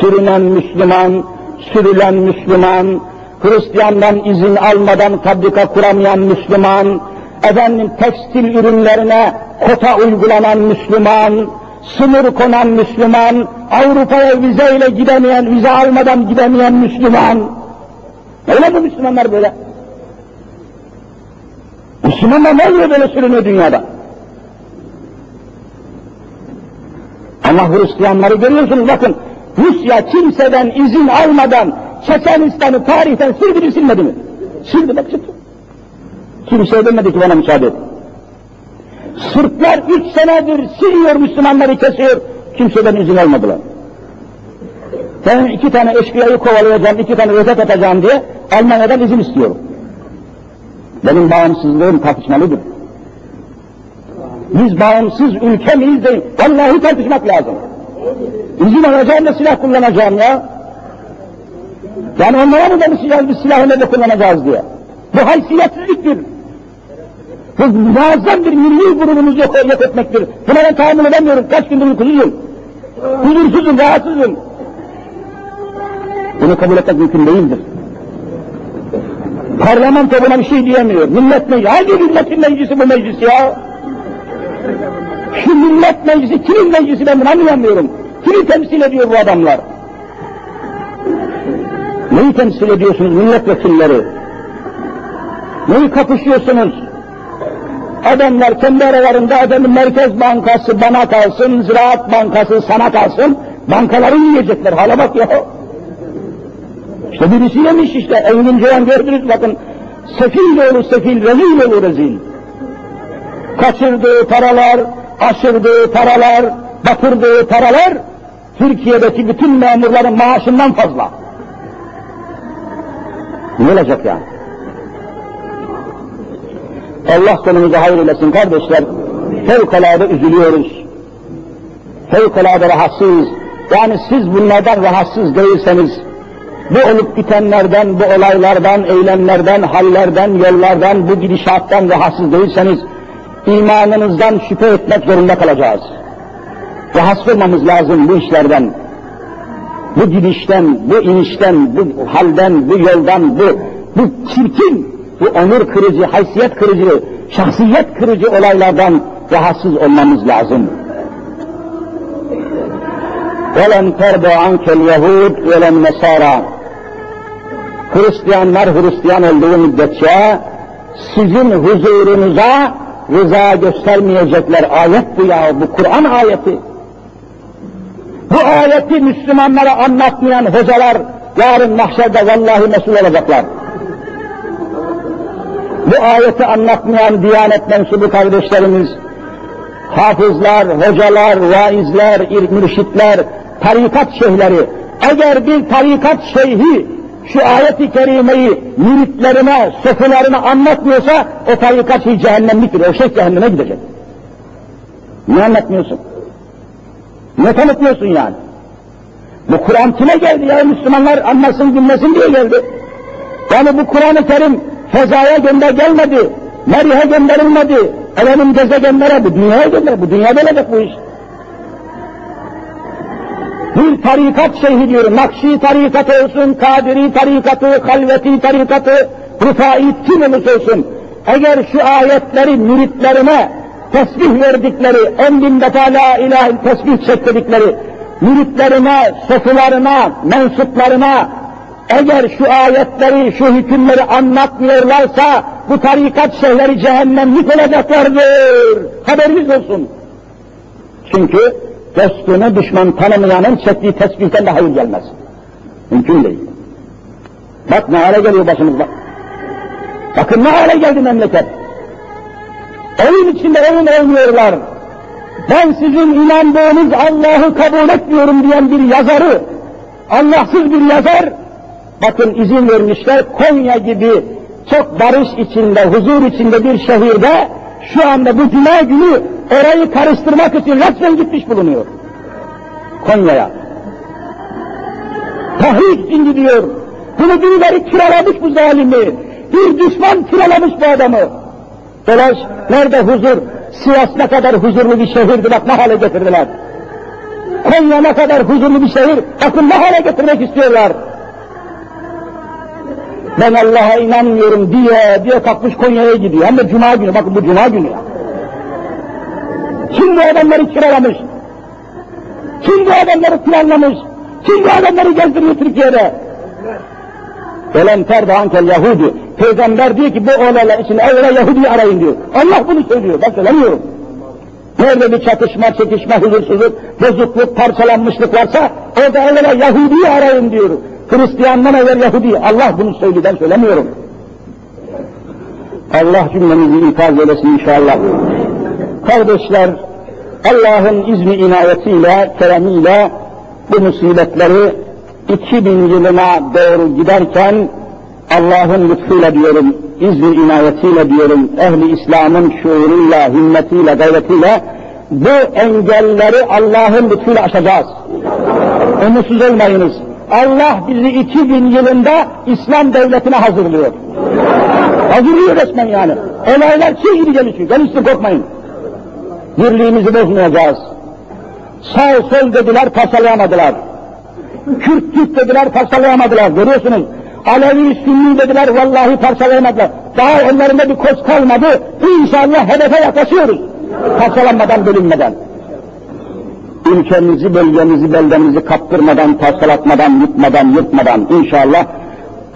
Sürünen 0.00 0.40
Müslüman, 0.40 1.24
sürülen 1.72 2.14
Müslüman, 2.14 3.00
Hristiyandan 3.42 4.24
izin 4.24 4.56
almadan 4.56 5.18
fabrika 5.22 5.66
kuramayan 5.66 6.18
Müslüman, 6.18 7.00
efendim 7.42 7.90
tekstil 8.00 8.54
ürünlerine 8.54 9.34
kota 9.68 9.96
uygulanan 9.96 10.58
Müslüman, 10.58 11.46
sınır 11.98 12.34
konan 12.34 12.66
Müslüman, 12.66 13.48
Avrupa'ya 13.70 14.42
vizeyle 14.42 14.90
gidemeyen, 14.90 15.56
vize 15.56 15.70
almadan 15.70 16.28
gidemeyen 16.28 16.74
Müslüman. 16.74 17.63
Öyle 18.48 18.68
mi 18.68 18.80
Müslümanlar 18.80 19.32
böyle? 19.32 19.54
Müslümanlar 22.04 22.58
ne 22.58 22.68
oluyor 22.68 22.90
böyle 22.90 23.08
sürünüyor 23.08 23.44
dünyada? 23.44 23.84
Ama 27.44 27.68
Hristiyanları 27.68 28.34
görüyorsunuz 28.34 28.88
bakın, 28.88 29.16
Rusya 29.58 30.06
kimseden 30.06 30.70
izin 30.70 31.08
almadan 31.08 31.74
Çeçenistan'ı 32.06 32.84
tarihten 32.84 33.32
sildi 33.32 33.66
mi 33.66 33.72
silmedi 33.72 34.02
mi? 34.02 34.14
Sildi 34.72 34.96
bak 34.96 35.10
çıktı. 35.10 35.32
Kimse 36.46 36.86
demedi 36.86 37.12
ki 37.12 37.20
bana 37.20 37.34
müsaade 37.34 37.66
et. 37.66 37.72
Sırplar 39.32 39.80
üç 39.88 40.06
senedir 40.06 40.68
siliyor 40.80 41.16
Müslümanları 41.16 41.76
kesiyor. 41.76 42.20
Kimseden 42.56 42.96
izin 42.96 43.16
almadılar. 43.16 43.56
Ben 45.26 45.44
iki 45.44 45.70
tane 45.70 45.92
eşkıyayı 45.98 46.38
kovalayacağım, 46.38 46.98
iki 46.98 47.16
tane 47.16 47.32
rozet 47.32 47.60
atacağım 47.60 48.02
diye 48.02 48.22
Almanya'dan 48.52 49.00
izin 49.00 49.18
istiyorum. 49.18 49.58
Benim 51.06 51.30
bağımsızlığım 51.30 51.98
tartışmalıdır. 51.98 52.58
Biz 54.50 54.80
bağımsız 54.80 55.34
ülke 55.42 55.74
miyiz 55.74 56.04
de 56.04 56.22
vallahi 56.38 56.80
tartışmak 56.80 57.28
lazım. 57.28 57.54
İzin 58.66 58.82
alacağım 58.82 59.26
da 59.26 59.34
silah 59.34 59.60
kullanacağım 59.60 60.18
ya. 60.18 60.42
Yani 62.18 62.36
onlara 62.36 62.74
mı 62.74 62.80
demişeceğiz 62.80 63.28
biz 63.28 63.36
silahı 63.38 63.68
ne 63.68 63.80
de 63.80 63.86
kullanacağız 63.86 64.44
diye. 64.44 64.62
Bu 65.14 65.26
haysiyetsizliktir. 65.26 66.18
Bu 67.58 67.66
muazzam 67.66 68.44
bir 68.44 68.52
milli 68.52 68.94
gururumuzu 68.98 69.38
yok, 69.38 69.56
yok 69.70 69.82
etmektir. 69.82 70.24
Buna 70.48 70.58
ben 70.64 70.74
tahammül 70.74 71.04
edemiyorum. 71.04 71.44
Kaç 71.50 71.68
gündür 71.68 71.86
uykusuzum. 71.86 72.34
Huzursuzum, 73.22 73.78
rahatsızım. 73.78 74.36
Bunu 76.40 76.56
kabul 76.56 76.76
etmek 76.76 76.98
mümkün 76.98 77.26
değildir. 77.26 77.58
Parlamento 79.58 80.16
buna 80.26 80.38
bir 80.38 80.44
şey 80.44 80.64
diyemiyor. 80.64 81.08
Millet 81.08 81.50
meclisi, 81.50 81.68
hangi 81.68 81.92
milletin 81.92 82.40
meclisi 82.40 82.80
bu 82.80 82.86
meclis 82.86 83.22
ya? 83.22 83.56
Şu 85.44 85.54
millet 85.54 86.06
meclisi, 86.06 86.42
kimin 86.42 86.70
meclisi 86.70 87.06
ben 87.06 87.20
bunu 87.20 87.30
anlayamıyorum. 87.30 87.90
Kimi 88.24 88.46
temsil 88.46 88.82
ediyor 88.82 89.10
bu 89.10 89.18
adamlar? 89.18 89.60
Neyi 92.12 92.32
temsil 92.32 92.68
ediyorsunuz 92.68 93.14
milletvekilleri? 93.14 94.04
Neyi 95.68 95.90
kapışıyorsunuz? 95.90 96.74
Adamlar 98.04 98.60
kendi 98.60 98.84
aralarında 98.84 99.40
adamın 99.40 99.70
Merkez 99.70 100.20
Bankası 100.20 100.80
bana 100.80 101.08
kalsın, 101.08 101.62
Ziraat 101.62 102.12
Bankası 102.12 102.62
sana 102.68 102.92
kalsın, 102.92 103.38
bankaları 103.68 104.16
yiyecekler. 104.16 104.72
Hala 104.72 104.98
bak 104.98 105.16
ya. 105.16 105.28
İşte 107.14 107.32
birisi 107.32 107.58
yemiş 107.58 107.94
işte, 107.94 108.14
Engin 108.14 108.58
Ceyhan 108.58 108.86
gördünüz 108.86 109.28
bakın. 109.28 109.56
Sefil 110.18 110.58
oğlu 110.58 110.84
sefil, 110.84 111.22
rezil 111.22 111.66
oğlu 111.66 111.82
rezil. 111.82 112.18
Kaçırdığı 113.60 114.28
paralar, 114.28 114.80
aşırdığı 115.20 115.92
paralar, 115.92 116.44
batırdığı 116.88 117.46
paralar, 117.46 117.94
Türkiye'deki 118.58 119.28
bütün 119.28 119.50
memurların 119.50 120.16
maaşından 120.16 120.72
fazla. 120.72 121.10
Ne 123.58 123.72
olacak 123.72 124.04
yani? 124.04 124.22
Allah 127.08 127.38
sonumuzu 127.44 127.76
hayır 127.76 127.98
eylesin 127.98 128.30
kardeşler. 128.30 128.84
Fevkalade 129.46 130.04
üzülüyoruz. 130.04 130.84
Fevkalade 132.10 132.68
rahatsız. 132.68 133.28
Yani 133.76 133.98
siz 134.08 134.32
bunlardan 134.32 134.82
rahatsız 134.82 135.36
değilseniz, 135.36 135.90
bu 136.69 136.91
olup 136.91 137.17
bitenlerden, 137.17 137.99
bu 137.99 138.03
olaylardan, 138.17 138.83
eylemlerden, 138.83 139.61
hallerden, 139.61 140.31
yollardan, 140.33 141.09
bu 141.09 141.15
gidişattan 141.15 141.89
rahatsız 141.89 142.31
değilseniz, 142.31 142.79
imanınızdan 143.45 144.41
şüphe 144.49 144.67
etmek 144.67 145.05
zorunda 145.05 145.35
kalacağız. 145.35 145.81
Rahatsız 146.95 147.33
olmamız 147.33 147.67
lazım 147.67 148.07
bu 148.09 148.17
işlerden. 148.17 148.73
Bu 149.95 150.09
gidişten, 150.09 150.79
bu 150.89 151.01
inişten, 151.01 151.75
bu 151.75 152.07
halden, 152.13 152.69
bu 152.69 152.79
yoldan, 152.79 153.39
bu, 153.39 153.43
bu 153.95 154.01
çirkin, 154.35 154.95
bu 155.19 155.25
onur 155.25 155.67
kırıcı, 155.73 156.03
haysiyet 156.03 156.55
kırıcı, 156.55 157.03
şahsiyet 157.29 157.93
kırıcı 157.99 158.29
olaylardan 158.29 159.01
rahatsız 159.31 159.77
olmamız 159.77 160.27
lazım. 160.27 160.69
وَلَنْ 163.55 163.85
تَرْضَ 164.01 164.25
عَنْكَ 164.43 164.65
الْيَهُودْ 164.77 165.33
وَلَنْ 165.49 165.75
نَسَارَى 165.85 166.52
Hristiyanlar 167.92 168.68
Hristiyan 168.68 169.22
olduğu 169.22 169.58
müddetçe 169.58 170.38
sizin 171.14 171.50
huzurunuza 171.50 172.74
rıza 173.12 173.54
göstermeyecekler. 173.54 174.64
Ayet 174.70 175.04
bu 175.18 175.26
ya, 175.26 175.60
bu 175.60 175.72
Kur'an 175.72 176.04
ayeti. 176.04 176.58
Bu 178.30 178.38
ayeti 178.38 179.00
Müslümanlara 179.00 179.76
anlatmayan 179.84 180.46
hocalar 180.46 180.96
yarın 181.36 181.76
mahşerde 181.76 182.26
vallahi 182.26 182.68
mesul 182.68 182.92
olacaklar. 183.04 183.44
Bu 185.86 186.04
ayeti 186.04 186.44
anlatmayan 186.44 187.22
Diyanet 187.22 187.68
mensubu 187.68 188.10
kardeşlerimiz, 188.10 188.88
hafızlar, 189.90 190.68
hocalar, 190.68 191.36
vaizler, 191.36 192.20
mürşitler, 192.50 193.20
tarikat 193.60 194.12
şeyhleri, 194.18 194.66
eğer 195.00 195.46
bir 195.46 195.68
tarikat 195.68 196.18
şeyhi 196.34 196.86
şu 197.32 197.46
ayeti 197.46 197.90
kerimeyi 197.90 198.62
müritlerine, 198.76 199.72
sofularına 199.82 200.38
anlatmıyorsa 200.38 201.26
o 201.52 201.56
tarikat 201.56 202.04
şeyh 202.04 202.20
cehennemliktir, 202.20 202.80
o 202.80 202.94
şeyh 202.94 203.14
cehenneme 203.14 203.48
gidecek. 203.48 203.78
Niye 205.28 205.44
anlatmıyorsun? 205.44 205.98
Ne 207.38 207.52
tanıtmıyorsun 207.52 208.06
yani? 208.06 208.34
Bu 209.48 209.58
Kur'an 209.58 209.96
kime 209.96 210.16
geldi 210.16 210.46
ya 210.46 210.64
Müslümanlar 210.64 211.18
anlasın 211.18 211.76
dinlesin 211.76 212.14
diye 212.14 212.28
geldi. 212.28 212.62
Yani 213.52 213.78
bu 213.78 213.86
Kur'an-ı 213.86 214.26
Kerim 214.26 214.60
fezaya 214.92 215.36
gönder 215.36 215.70
gelmedi, 215.70 216.30
Merih'e 216.66 217.06
gönderilmedi, 217.06 217.74
efendim 218.16 218.54
gezegenlere, 218.54 219.24
bu 219.24 219.34
dünyaya 219.34 219.68
gönder, 219.68 220.00
bu 220.00 220.10
dünyada 220.10 220.40
olacak 220.40 220.72
bu 220.72 220.80
iş. 220.80 220.92
Bir 223.76 224.02
tarikat 224.02 224.60
şeyhi 224.60 224.88
diyorum, 224.88 225.16
Nakşi 225.16 225.58
tarikatı 225.60 226.24
olsun, 226.24 226.54
Kadiri 226.54 227.12
tarikatı, 227.12 227.82
Halveti 227.82 228.40
tarikatı, 228.40 229.08
Rıfai 229.42 229.94
kim 230.06 230.22
olursa 230.22 230.54
olsun, 230.54 230.86
eğer 231.26 231.58
şu 231.72 231.84
ayetleri 231.84 232.56
müritlerine 232.56 233.52
tesbih 233.92 234.40
verdikleri, 234.40 235.14
on 235.28 235.42
bin 235.42 235.60
defa 235.60 235.80
la 235.80 236.18
ilahe 236.18 236.52
tesbih 236.64 237.06
çektirdikleri, 237.06 237.76
müritlerine, 238.20 239.14
sofularına, 239.28 240.12
mensuplarına, 240.24 241.28
eğer 241.88 242.30
şu 242.38 242.52
ayetleri, 242.52 243.32
şu 243.38 243.46
hükümleri 243.46 244.02
anlatmıyorlarsa, 244.02 245.44
bu 245.68 245.80
tarikat 245.80 246.40
şeyhleri 246.40 246.80
cehennemlik 246.80 247.56
olacaklardır. 247.56 248.86
Haberiniz 249.06 249.50
olsun. 249.50 249.88
Çünkü 251.14 251.56
dostunu 251.96 252.56
düşman 252.56 252.96
tanımayanın 252.96 253.56
çektiği 253.56 253.92
tesbihten 253.92 254.46
de 254.46 254.50
hayır 254.50 254.74
gelmez. 254.74 255.04
Mümkün 255.90 256.24
değil. 256.24 256.38
Bak 257.70 257.88
ne 257.88 257.98
hale 257.98 258.20
geliyor 258.20 258.46
başımızda. 258.46 258.86
Bakın 260.16 260.44
ne 260.44 260.48
hale 260.48 260.78
geldi 260.78 261.00
memleket. 261.00 261.44
Oyun 263.08 263.36
içinde 263.36 263.58
oyun 263.70 263.86
oynuyorlar. 263.86 264.54
Ben 265.50 265.72
sizin 265.72 266.14
inandığınız 266.14 266.92
Allah'ı 266.92 267.54
kabul 267.54 267.88
etmiyorum 267.88 268.42
diyen 268.42 268.70
bir 268.70 268.96
yazarı, 268.96 269.40
Allahsız 270.10 270.70
bir 270.70 270.80
yazar, 270.80 271.32
bakın 272.02 272.34
izin 272.34 272.68
vermişler 272.68 273.24
Konya 273.32 273.76
gibi 273.76 274.10
çok 274.70 275.00
barış 275.00 275.28
içinde, 275.38 275.84
huzur 275.84 276.22
içinde 276.22 276.64
bir 276.64 276.86
şehirde 276.86 277.48
şu 277.94 278.08
anda 278.08 278.38
bu 278.38 278.50
cuma 278.50 278.80
günü 278.80 279.22
orayı 279.50 279.92
karıştırmak 279.92 280.54
için 280.54 280.76
resmen 280.76 281.16
gitmiş 281.16 281.48
bulunuyor. 281.48 281.86
Konya'ya. 283.06 283.50
Tahrik 285.60 286.06
için 286.06 286.24
gidiyor. 286.24 286.62
Bunu 287.18 287.42
birileri 287.42 287.90
kiralamış 287.90 288.42
bu 288.42 288.50
zalimi. 288.50 289.14
Bir 289.52 289.78
düşman 289.78 290.22
kiralamış 290.22 290.72
bu 290.80 290.86
adamı. 290.94 291.18
Dolaş, 292.06 292.38
nerede 292.70 293.00
huzur? 293.00 293.38
Sivas 293.84 294.08
ne 294.16 294.26
kadar 294.26 294.54
huzurlu 294.54 294.98
bir 294.98 295.06
şehirdi, 295.06 295.50
bak 295.50 295.66
ne 295.66 295.72
hale 295.72 295.96
getirdiler. 295.96 296.46
Konya 297.64 298.00
ne 298.00 298.14
kadar 298.14 298.42
huzurlu 298.42 298.82
bir 298.82 298.88
şehir, 298.88 299.18
bakın 299.46 299.68
ne 299.68 299.74
hale 299.74 300.00
getirmek 300.00 300.40
istiyorlar. 300.40 300.92
Ben 303.40 303.54
Allah'a 303.54 303.96
inanmıyorum 303.96 304.72
diye, 304.72 305.24
diye 305.24 305.42
kalkmış 305.42 305.74
Konya'ya 305.74 306.14
gidiyor. 306.14 306.44
Hem 306.44 306.58
de 306.58 306.68
Cuma 306.68 306.94
günü, 306.94 307.14
bakın 307.14 307.34
bu 307.34 307.44
Cuma 307.44 307.68
günü. 307.68 307.88
Kim 309.92 310.16
bu 310.16 310.20
adamları 310.20 310.68
kiralamış? 310.68 311.16
Kim 312.62 312.86
bu 312.86 312.90
adamları 313.02 313.38
planlamış? 313.38 313.98
Kim 314.44 314.64
bu 314.64 314.68
adamları 314.80 315.12
gezdiriyor 315.12 315.54
Türkiye'de? 315.54 316.14
Velen 317.74 318.04
terde 318.04 318.36
ankel 318.36 318.68
Yahudi. 318.68 319.14
Peygamber 319.36 319.96
diyor 319.96 320.10
ki 320.10 320.26
bu 320.26 320.30
olaylar 320.50 320.78
için 320.78 320.98
evvela 320.98 321.40
Yahudi 321.40 321.68
arayın 321.68 322.00
diyor. 322.00 322.14
Allah 322.34 322.68
bunu 322.68 322.82
söylüyor, 322.82 323.18
ben 323.26 323.34
söylemiyorum. 323.34 323.82
Nerede 324.78 325.12
bir 325.12 325.24
çatışma, 325.24 325.74
çekişme, 325.74 326.18
huzursuzluk, 326.18 326.72
bozukluk, 327.00 327.56
parçalanmışlık 327.56 328.34
varsa 328.34 328.70
orada 328.98 329.18
evvela 329.18 329.64
Yahudi'yi 329.64 330.08
arayın 330.08 330.50
diyor. 330.50 330.70
Hristiyandan 331.08 331.74
evvel 331.74 332.02
Yahudi. 332.02 332.38
Allah 332.38 332.74
bunu 332.78 332.94
söylüyor, 332.94 333.24
ben 333.24 333.36
söylemiyorum. 333.36 333.86
Allah 335.94 336.28
cümlemizi 336.32 336.88
ikaz 336.90 337.18
eylesin 337.20 337.48
inşallah. 337.48 337.96
Kardeşler, 339.06 339.70
Allah'ın 340.44 341.12
izni 341.12 341.34
inayetiyle, 341.34 342.34
keremiyle 342.38 343.10
bu 343.72 343.80
musibetleri 343.80 344.74
2000 345.28 345.88
yılına 345.88 346.40
doğru 346.54 346.96
giderken 346.96 347.68
Allah'ın 348.30 348.90
lütfuyla 348.90 349.34
diyorum, 349.34 349.76
izni 350.00 350.34
inayetiyle 350.34 351.10
diyorum, 351.10 351.50
ehli 351.60 352.00
İslam'ın 352.00 352.52
şuuruyla, 352.62 353.28
himmetiyle, 353.28 353.94
gayretiyle 353.94 354.60
bu 355.10 355.58
engelleri 355.58 356.44
Allah'ın 356.48 357.10
lütfuyla 357.10 357.42
aşacağız. 357.42 357.86
Umutsuz 359.06 359.42
olmayınız. 359.42 359.92
Allah 360.30 360.80
bizi 360.88 361.08
2000 361.08 361.66
yılında 361.66 362.26
İslam 362.46 362.94
devletine 362.94 363.36
hazırlıyor. 363.36 363.92
Hazırlıyor 365.10 365.56
resmen 365.56 365.86
yani. 365.86 366.12
Olaylar 366.56 366.94
şey 367.02 367.20
gibi 367.20 367.32
gelişiyor. 367.32 367.68
Gelişsin 367.68 368.04
korkmayın. 368.04 368.44
Birliğimizi 369.58 370.14
bozmayacağız. 370.14 370.78
Sağ 371.94 372.14
sol 372.14 372.52
dediler, 372.52 372.90
parçalayamadılar. 372.90 373.74
Kürt 374.80 375.14
Türk 375.14 375.36
dediler, 375.36 375.68
parçalayamadılar. 375.72 376.50
Görüyorsunuz. 376.50 377.02
Alevi 377.46 377.94
Sünni 378.04 378.38
dediler, 378.38 378.68
vallahi 378.68 379.16
parçalayamadılar. 379.16 379.90
Daha 380.16 380.42
ellerinde 380.42 380.88
bir 380.88 380.96
koz 380.96 381.22
kalmadı. 381.26 381.66
İnşallah 382.20 382.68
hedefe 382.68 383.00
yaklaşıyoruz. 383.00 383.60
Parçalanmadan, 384.18 384.86
bölünmeden. 384.86 385.34
Ülkemizi, 386.92 387.54
bölgemizi, 387.54 388.12
beldemizi 388.12 388.64
kaptırmadan, 388.64 389.38
parçalatmadan, 389.38 390.20
yutmadan, 390.20 390.68
yırtmadan 390.68 391.26
inşallah 391.30 391.84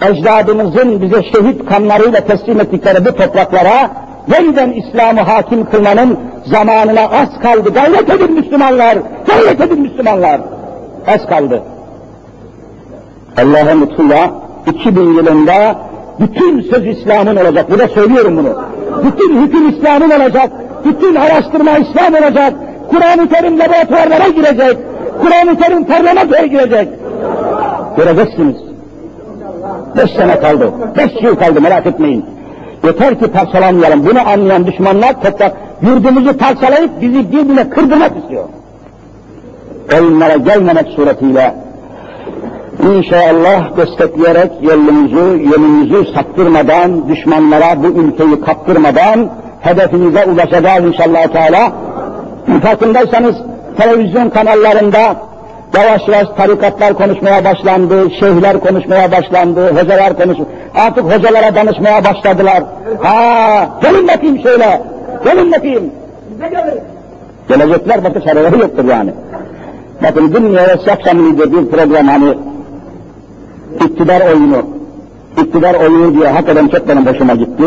ecdadımızın 0.01 1.01
bize 1.01 1.23
şehit 1.23 1.65
kanlarıyla 1.65 2.19
teslim 2.19 2.59
ettikleri 2.59 3.05
bu 3.05 3.15
topraklara 3.15 3.89
yeniden 4.27 4.71
İslam'ı 4.71 5.21
hakim 5.21 5.69
kılmanın 5.69 6.19
zamanına 6.45 7.01
az 7.01 7.39
kaldı. 7.41 7.73
Gayret 7.73 8.09
edin 8.09 8.33
Müslümanlar, 8.33 8.97
gayret 9.27 9.61
edin 9.61 9.81
Müslümanlar. 9.81 10.41
Az 11.07 11.25
kaldı. 11.25 11.63
Allah'a 13.37 13.79
lütfuyla 13.79 14.31
2000 14.67 15.01
yılında 15.01 15.75
bütün 16.19 16.61
söz 16.61 16.87
İslam'ın 16.87 17.35
olacak. 17.35 17.71
Burada 17.71 17.87
söylüyorum 17.87 18.37
bunu. 18.37 18.63
Bütün 19.03 19.41
hüküm 19.41 19.69
İslam'ın 19.69 20.09
olacak. 20.09 20.51
Bütün 20.85 21.15
araştırma 21.15 21.71
İslam 21.77 22.13
olacak. 22.13 22.53
Kur'an-ı 22.89 23.29
Kerim 23.29 23.59
laboratuvarlara 23.59 24.27
girecek. 24.27 24.77
Kur'an-ı 25.21 25.57
Kerim 25.57 25.83
parlamentoya 25.83 26.45
girecek. 26.45 26.89
Göreceksiniz. 27.97 28.55
Beş 29.97 30.11
sene 30.11 30.39
kaldı. 30.39 30.73
Beş 30.97 31.23
yıl 31.23 31.35
kaldı 31.35 31.61
merak 31.61 31.85
etmeyin. 31.85 32.25
Yeter 32.83 33.19
ki 33.19 33.27
parçalanmayalım. 33.27 34.05
Bunu 34.05 34.29
anlayan 34.29 34.67
düşmanlar 34.67 35.21
tekrar 35.21 35.51
yurdumuzu 35.81 36.37
parçalayıp 36.37 37.01
bizi 37.01 37.31
birbirine 37.31 37.69
kırdırmak 37.69 38.17
istiyor. 38.17 38.43
Oyunlara 39.93 40.37
gelmemek 40.37 40.87
suretiyle 40.87 41.55
İnşallah 42.83 43.77
destekleyerek 43.77 44.51
yolumuzu, 44.61 45.35
yönümüzü 45.35 46.13
saptırmadan, 46.13 47.09
düşmanlara 47.09 47.83
bu 47.83 47.87
ülkeyi 47.87 48.41
kaptırmadan 48.41 49.29
hedefimize 49.61 50.25
ulaşacağız 50.25 50.85
inşallah 50.85 51.27
Teala. 51.27 51.71
Farkındaysanız 52.63 53.35
televizyon 53.77 54.29
kanallarında 54.29 55.15
yavaş 55.77 56.07
yavaş 56.07 56.27
tarikatlar 56.37 56.93
konuşmaya 56.93 57.45
başlandı, 57.45 58.11
şeyhler 58.19 58.59
konuşmaya 58.59 59.11
başlandı, 59.11 59.71
hocalar 59.75 60.17
konuş, 60.17 60.37
artık 60.75 61.03
hocalara 61.03 61.55
danışmaya 61.55 62.03
başladılar. 62.03 62.63
Ha, 63.01 63.69
gelin 63.81 64.07
bakayım 64.07 64.39
şöyle, 64.43 64.81
gelin 65.23 65.51
bakayım. 65.51 65.91
Gelecekler 67.49 68.03
bakış 68.03 68.27
araları 68.27 68.57
yoktur 68.57 68.85
yani. 68.85 69.13
Bakın 70.03 70.33
dün 70.33 70.53
Yavuz 70.53 70.87
akşamıydı 70.87 71.53
bir 71.53 71.71
program 71.71 72.07
hani 72.07 72.33
iktidar 73.85 74.21
oyunu, 74.21 74.65
iktidar 75.43 75.73
oyunu 75.73 76.13
diye 76.13 76.27
hakikaten 76.27 76.67
çok 76.67 76.87
benim 76.87 77.05
hoşuma 77.05 77.35
gitti. 77.35 77.63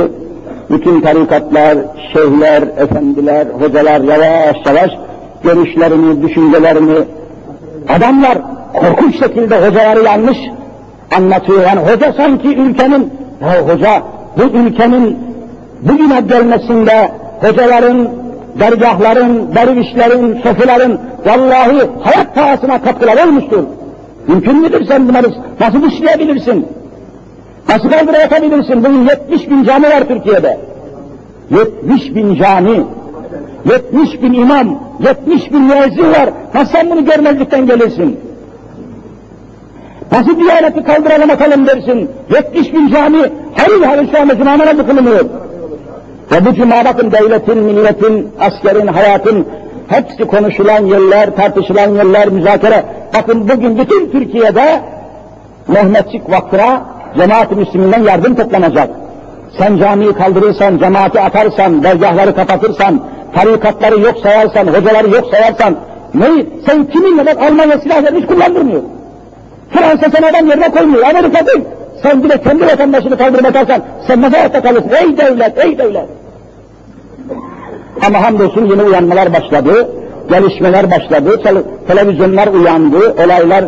Bütün 0.71 1.01
tarikatlar, 1.01 1.79
şeyhler, 2.13 2.63
efendiler, 2.63 3.47
hocalar 3.61 4.01
yavaş 4.01 4.57
yavaş 4.67 4.91
görüşlerini, 5.45 6.23
düşüncelerini, 6.23 6.99
adamlar 7.89 8.39
korkunç 8.73 9.19
şekilde 9.19 9.67
hocaları 9.67 10.05
yanlış 10.05 10.39
anlatıyor. 11.17 11.63
Yani 11.67 11.81
hoca 11.81 12.13
sanki 12.13 12.49
ülkenin, 12.49 13.13
ya 13.41 13.75
hoca 13.75 14.03
bu 14.37 14.43
ülkenin 14.59 15.19
bugüne 15.83 16.21
gelmesinde 16.21 17.13
hocaların, 17.41 18.09
dergahların, 18.61 19.55
dervişlerin, 19.55 20.43
sofilerin 20.43 20.99
vallahi 21.27 21.91
hayat 22.03 22.35
pahasına 22.35 22.83
katkılar 22.83 23.27
olmuştur. 23.27 23.65
Mümkün 24.27 24.57
müdür 24.57 24.87
sen 24.87 25.09
bunları 25.09 25.27
nasıl 25.61 25.89
işleyebilirsin? 25.89 26.67
Nasıl 27.69 27.91
kaldıra 27.91 28.19
yapabilirsin? 28.19 28.85
Bugün 28.85 29.09
70 29.31 29.51
bin 29.51 29.65
cami 29.65 29.87
var 29.87 30.09
Türkiye'de. 30.09 30.59
70 31.51 32.15
bin 32.15 32.35
cami, 32.35 32.85
70 33.65 34.23
bin 34.23 34.33
imam, 34.33 34.79
70 35.01 35.53
bin 35.53 35.61
müezzin 35.63 36.11
var. 36.11 36.31
Nasıl 36.55 36.73
sen 36.73 36.91
bunu 36.91 37.05
görmezlikten 37.05 37.67
gelirsin? 37.67 38.21
Nasıl 40.13 40.41
diyaneti 40.41 40.85
kaldıralım 40.85 41.31
atalım 41.31 41.67
dersin? 41.67 42.11
70 42.31 42.75
bin 42.75 42.89
cami 42.89 43.33
şu 44.13 44.21
anda 44.21 44.39
cuma 44.39 44.59
namazı 44.59 44.87
kılınıyor. 44.87 45.25
Ve 46.33 46.47
bu 46.47 46.55
cuma 46.55 46.85
bakın 46.85 47.13
devletin, 47.13 47.59
milletin, 47.59 48.29
askerin, 48.41 48.87
hayatın 48.87 49.47
hepsi 49.89 50.25
konuşulan 50.25 50.87
yerler, 50.87 51.37
tartışılan 51.37 51.89
yerler, 51.89 52.29
müzakere. 52.29 52.85
Bakın 53.15 53.49
bugün 53.49 53.79
bütün 53.79 54.11
Türkiye'de 54.11 54.81
Mehmetçik 55.69 56.31
Vakfı'na 56.31 56.83
cemaat-i 57.17 57.55
Müslüminden 57.55 58.03
yardım 58.03 58.35
toplanacak. 58.35 58.91
Sen 59.59 59.77
camiyi 59.77 60.13
kaldırırsan, 60.13 60.79
cemaati 60.79 61.21
atarsan, 61.21 61.83
dergahları 61.83 62.35
kapatırsan, 62.35 63.01
tarikatları 63.35 64.01
yok 64.01 64.19
sayarsan, 64.23 64.67
hocaları 64.67 65.11
yok 65.11 65.25
sayarsan, 65.31 65.77
neyi? 66.15 66.51
Sen 66.67 66.85
kiminle 66.85 67.27
bak 67.27 67.43
Almanya 67.43 67.79
silah 67.79 68.05
vermiş 68.05 68.27
kullandırmıyor. 68.27 68.83
Fransa 69.71 70.11
sen 70.17 70.23
adam 70.23 70.49
yerine 70.49 70.71
koymuyor, 70.71 71.05
Amerika 71.05 71.47
değil. 71.47 71.65
Sen 72.03 72.25
bile 72.25 72.43
kendi 72.43 72.67
vatandaşını 72.67 73.19
kaldırıp 73.19 73.47
atarsan, 73.47 73.83
sen 74.07 74.23
nasıl 74.23 74.37
hayatta 74.37 74.63
kalırsın? 74.63 74.91
Ey 75.03 75.19
devlet, 75.19 75.65
ey 75.65 75.79
devlet! 75.79 76.07
Ama 78.07 78.23
hamdolsun 78.23 78.67
yeni 78.67 78.83
uyanmalar 78.83 79.33
başladı, 79.33 79.89
gelişmeler 80.31 80.91
başladı, 80.91 81.41
televizyonlar 81.89 82.47
uyandı, 82.47 83.15
olaylar 83.25 83.65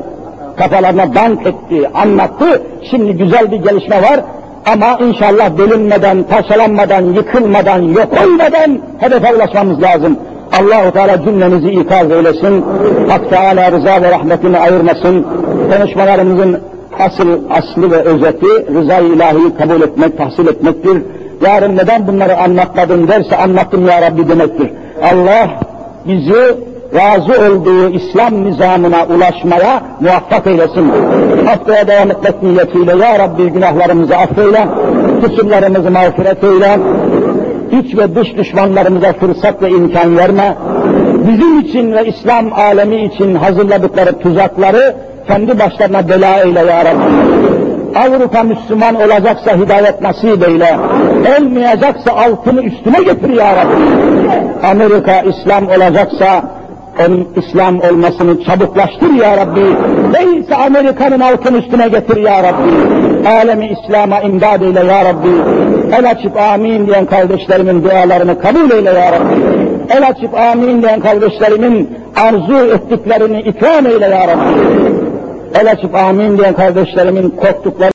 kafalarına 0.57 1.15
dank 1.15 1.47
etti, 1.47 1.91
anlattı. 1.95 2.63
Şimdi 2.91 3.13
güzel 3.13 3.53
bir 3.53 3.57
gelişme 3.57 4.03
var 4.03 4.21
ama 4.67 4.99
inşallah 5.01 5.59
bölünmeden, 5.59 6.23
parçalanmadan, 6.23 7.03
yıkılmadan, 7.03 7.83
yok 7.83 8.09
olmadan 8.25 8.81
hedefe 8.99 9.35
ulaşmamız 9.35 9.83
lazım. 9.83 10.19
Allah-u 10.61 10.93
Teala 10.93 11.25
cümlemizi 11.25 11.71
ikaz 11.71 12.11
eylesin. 12.11 12.65
Hak 13.09 13.31
Teala 13.31 13.73
rıza 13.73 14.03
ve 14.03 14.11
rahmetini 14.11 14.59
ayırmasın. 14.59 15.27
Konuşmalarımızın 15.73 16.61
asıl, 16.99 17.29
aslı 17.51 17.91
ve 17.91 17.97
özeti 17.97 18.75
rıza-i 18.75 19.07
ilahiyi 19.07 19.57
kabul 19.59 19.83
etmek, 19.83 20.19
tahsil 20.19 20.47
etmektir. 20.47 21.03
Yarın 21.47 21.77
neden 21.77 22.07
bunları 22.07 22.37
anlatmadın 22.37 23.09
derse 23.09 23.37
anlattım 23.37 23.87
ya 23.87 24.03
Rabbi 24.03 24.29
demektir. 24.29 24.71
Allah 25.03 25.49
bizi 26.07 26.57
razı 26.95 27.33
olduğu 27.33 27.91
İslam 27.91 28.45
nizamına 28.45 29.07
ulaşmaya 29.07 29.83
muvaffak 30.01 30.47
eylesin. 30.47 30.93
Haftaya 31.47 31.89
devam 31.89 32.11
etmek 32.11 32.43
niyetiyle 32.43 33.05
Ya 33.05 33.19
Rabbi 33.19 33.51
günahlarımızı 33.51 34.17
affeyle, 34.17 34.69
kusurlarımızı 35.23 35.91
mağfiret 35.91 36.45
eyle, 36.45 36.79
iç 37.81 37.97
ve 37.99 38.15
dış 38.15 38.37
düşmanlarımıza 38.37 39.13
fırsat 39.13 39.63
ve 39.63 39.71
imkan 39.71 40.17
verme, 40.17 40.55
bizim 41.29 41.61
için 41.61 41.93
ve 41.93 42.07
İslam 42.07 42.53
alemi 42.53 43.05
için 43.05 43.35
hazırladıkları 43.35 44.19
tuzakları 44.19 44.95
kendi 45.29 45.59
başlarına 45.59 46.09
bela 46.09 46.41
eyle 46.41 46.61
Ya 46.61 46.85
Rabbi. 46.85 47.05
Avrupa 47.99 48.43
Müslüman 48.43 48.95
olacaksa 48.95 49.57
hidayet 49.57 50.01
nasip 50.01 50.49
eyle. 50.49 50.79
Olmayacaksa 51.39 52.13
altını 52.13 52.63
üstüne 52.63 53.03
getir 53.03 53.29
ya 53.29 53.57
Rabbi. 53.57 53.75
Amerika 54.67 55.21
İslam 55.21 55.69
olacaksa 55.69 56.45
onun 57.01 57.29
İslam 57.37 57.81
olmasını 57.81 58.45
çabuklaştır 58.45 59.11
ya 59.11 59.37
Rabbi. 59.37 59.61
Değilse 60.15 60.57
Amerika'nın 60.57 61.21
altını 61.21 61.59
üstüne 61.59 61.89
getir 61.89 62.17
ya 62.17 62.43
Rabbi. 62.43 63.29
Alemi 63.29 63.67
İslam'a 63.67 64.21
imdad 64.21 64.61
eyle 64.61 64.85
ya 64.85 65.05
Rabbi. 65.05 65.29
El 65.99 66.11
açıp 66.11 66.37
amin 66.37 66.87
diyen 66.87 67.07
kardeşlerimin 67.07 67.85
dualarını 67.85 68.41
kabul 68.41 68.71
eyle 68.71 68.91
ya 68.91 69.13
Rabbi. 69.13 69.35
El 69.91 70.09
açıp 70.09 70.35
amin 70.35 70.83
diyen 70.83 71.01
kardeşlerimin 71.01 71.99
arzu 72.17 72.75
ettiklerini 72.75 73.41
ikram 73.41 73.87
eyle 73.87 74.07
ya 74.07 74.29
Rabbi. 74.29 74.85
El 75.61 75.71
açıp 75.71 75.95
amin 75.95 76.39
diyen 76.39 76.55
kardeşlerimin 76.55 77.31
korktukları 77.31 77.93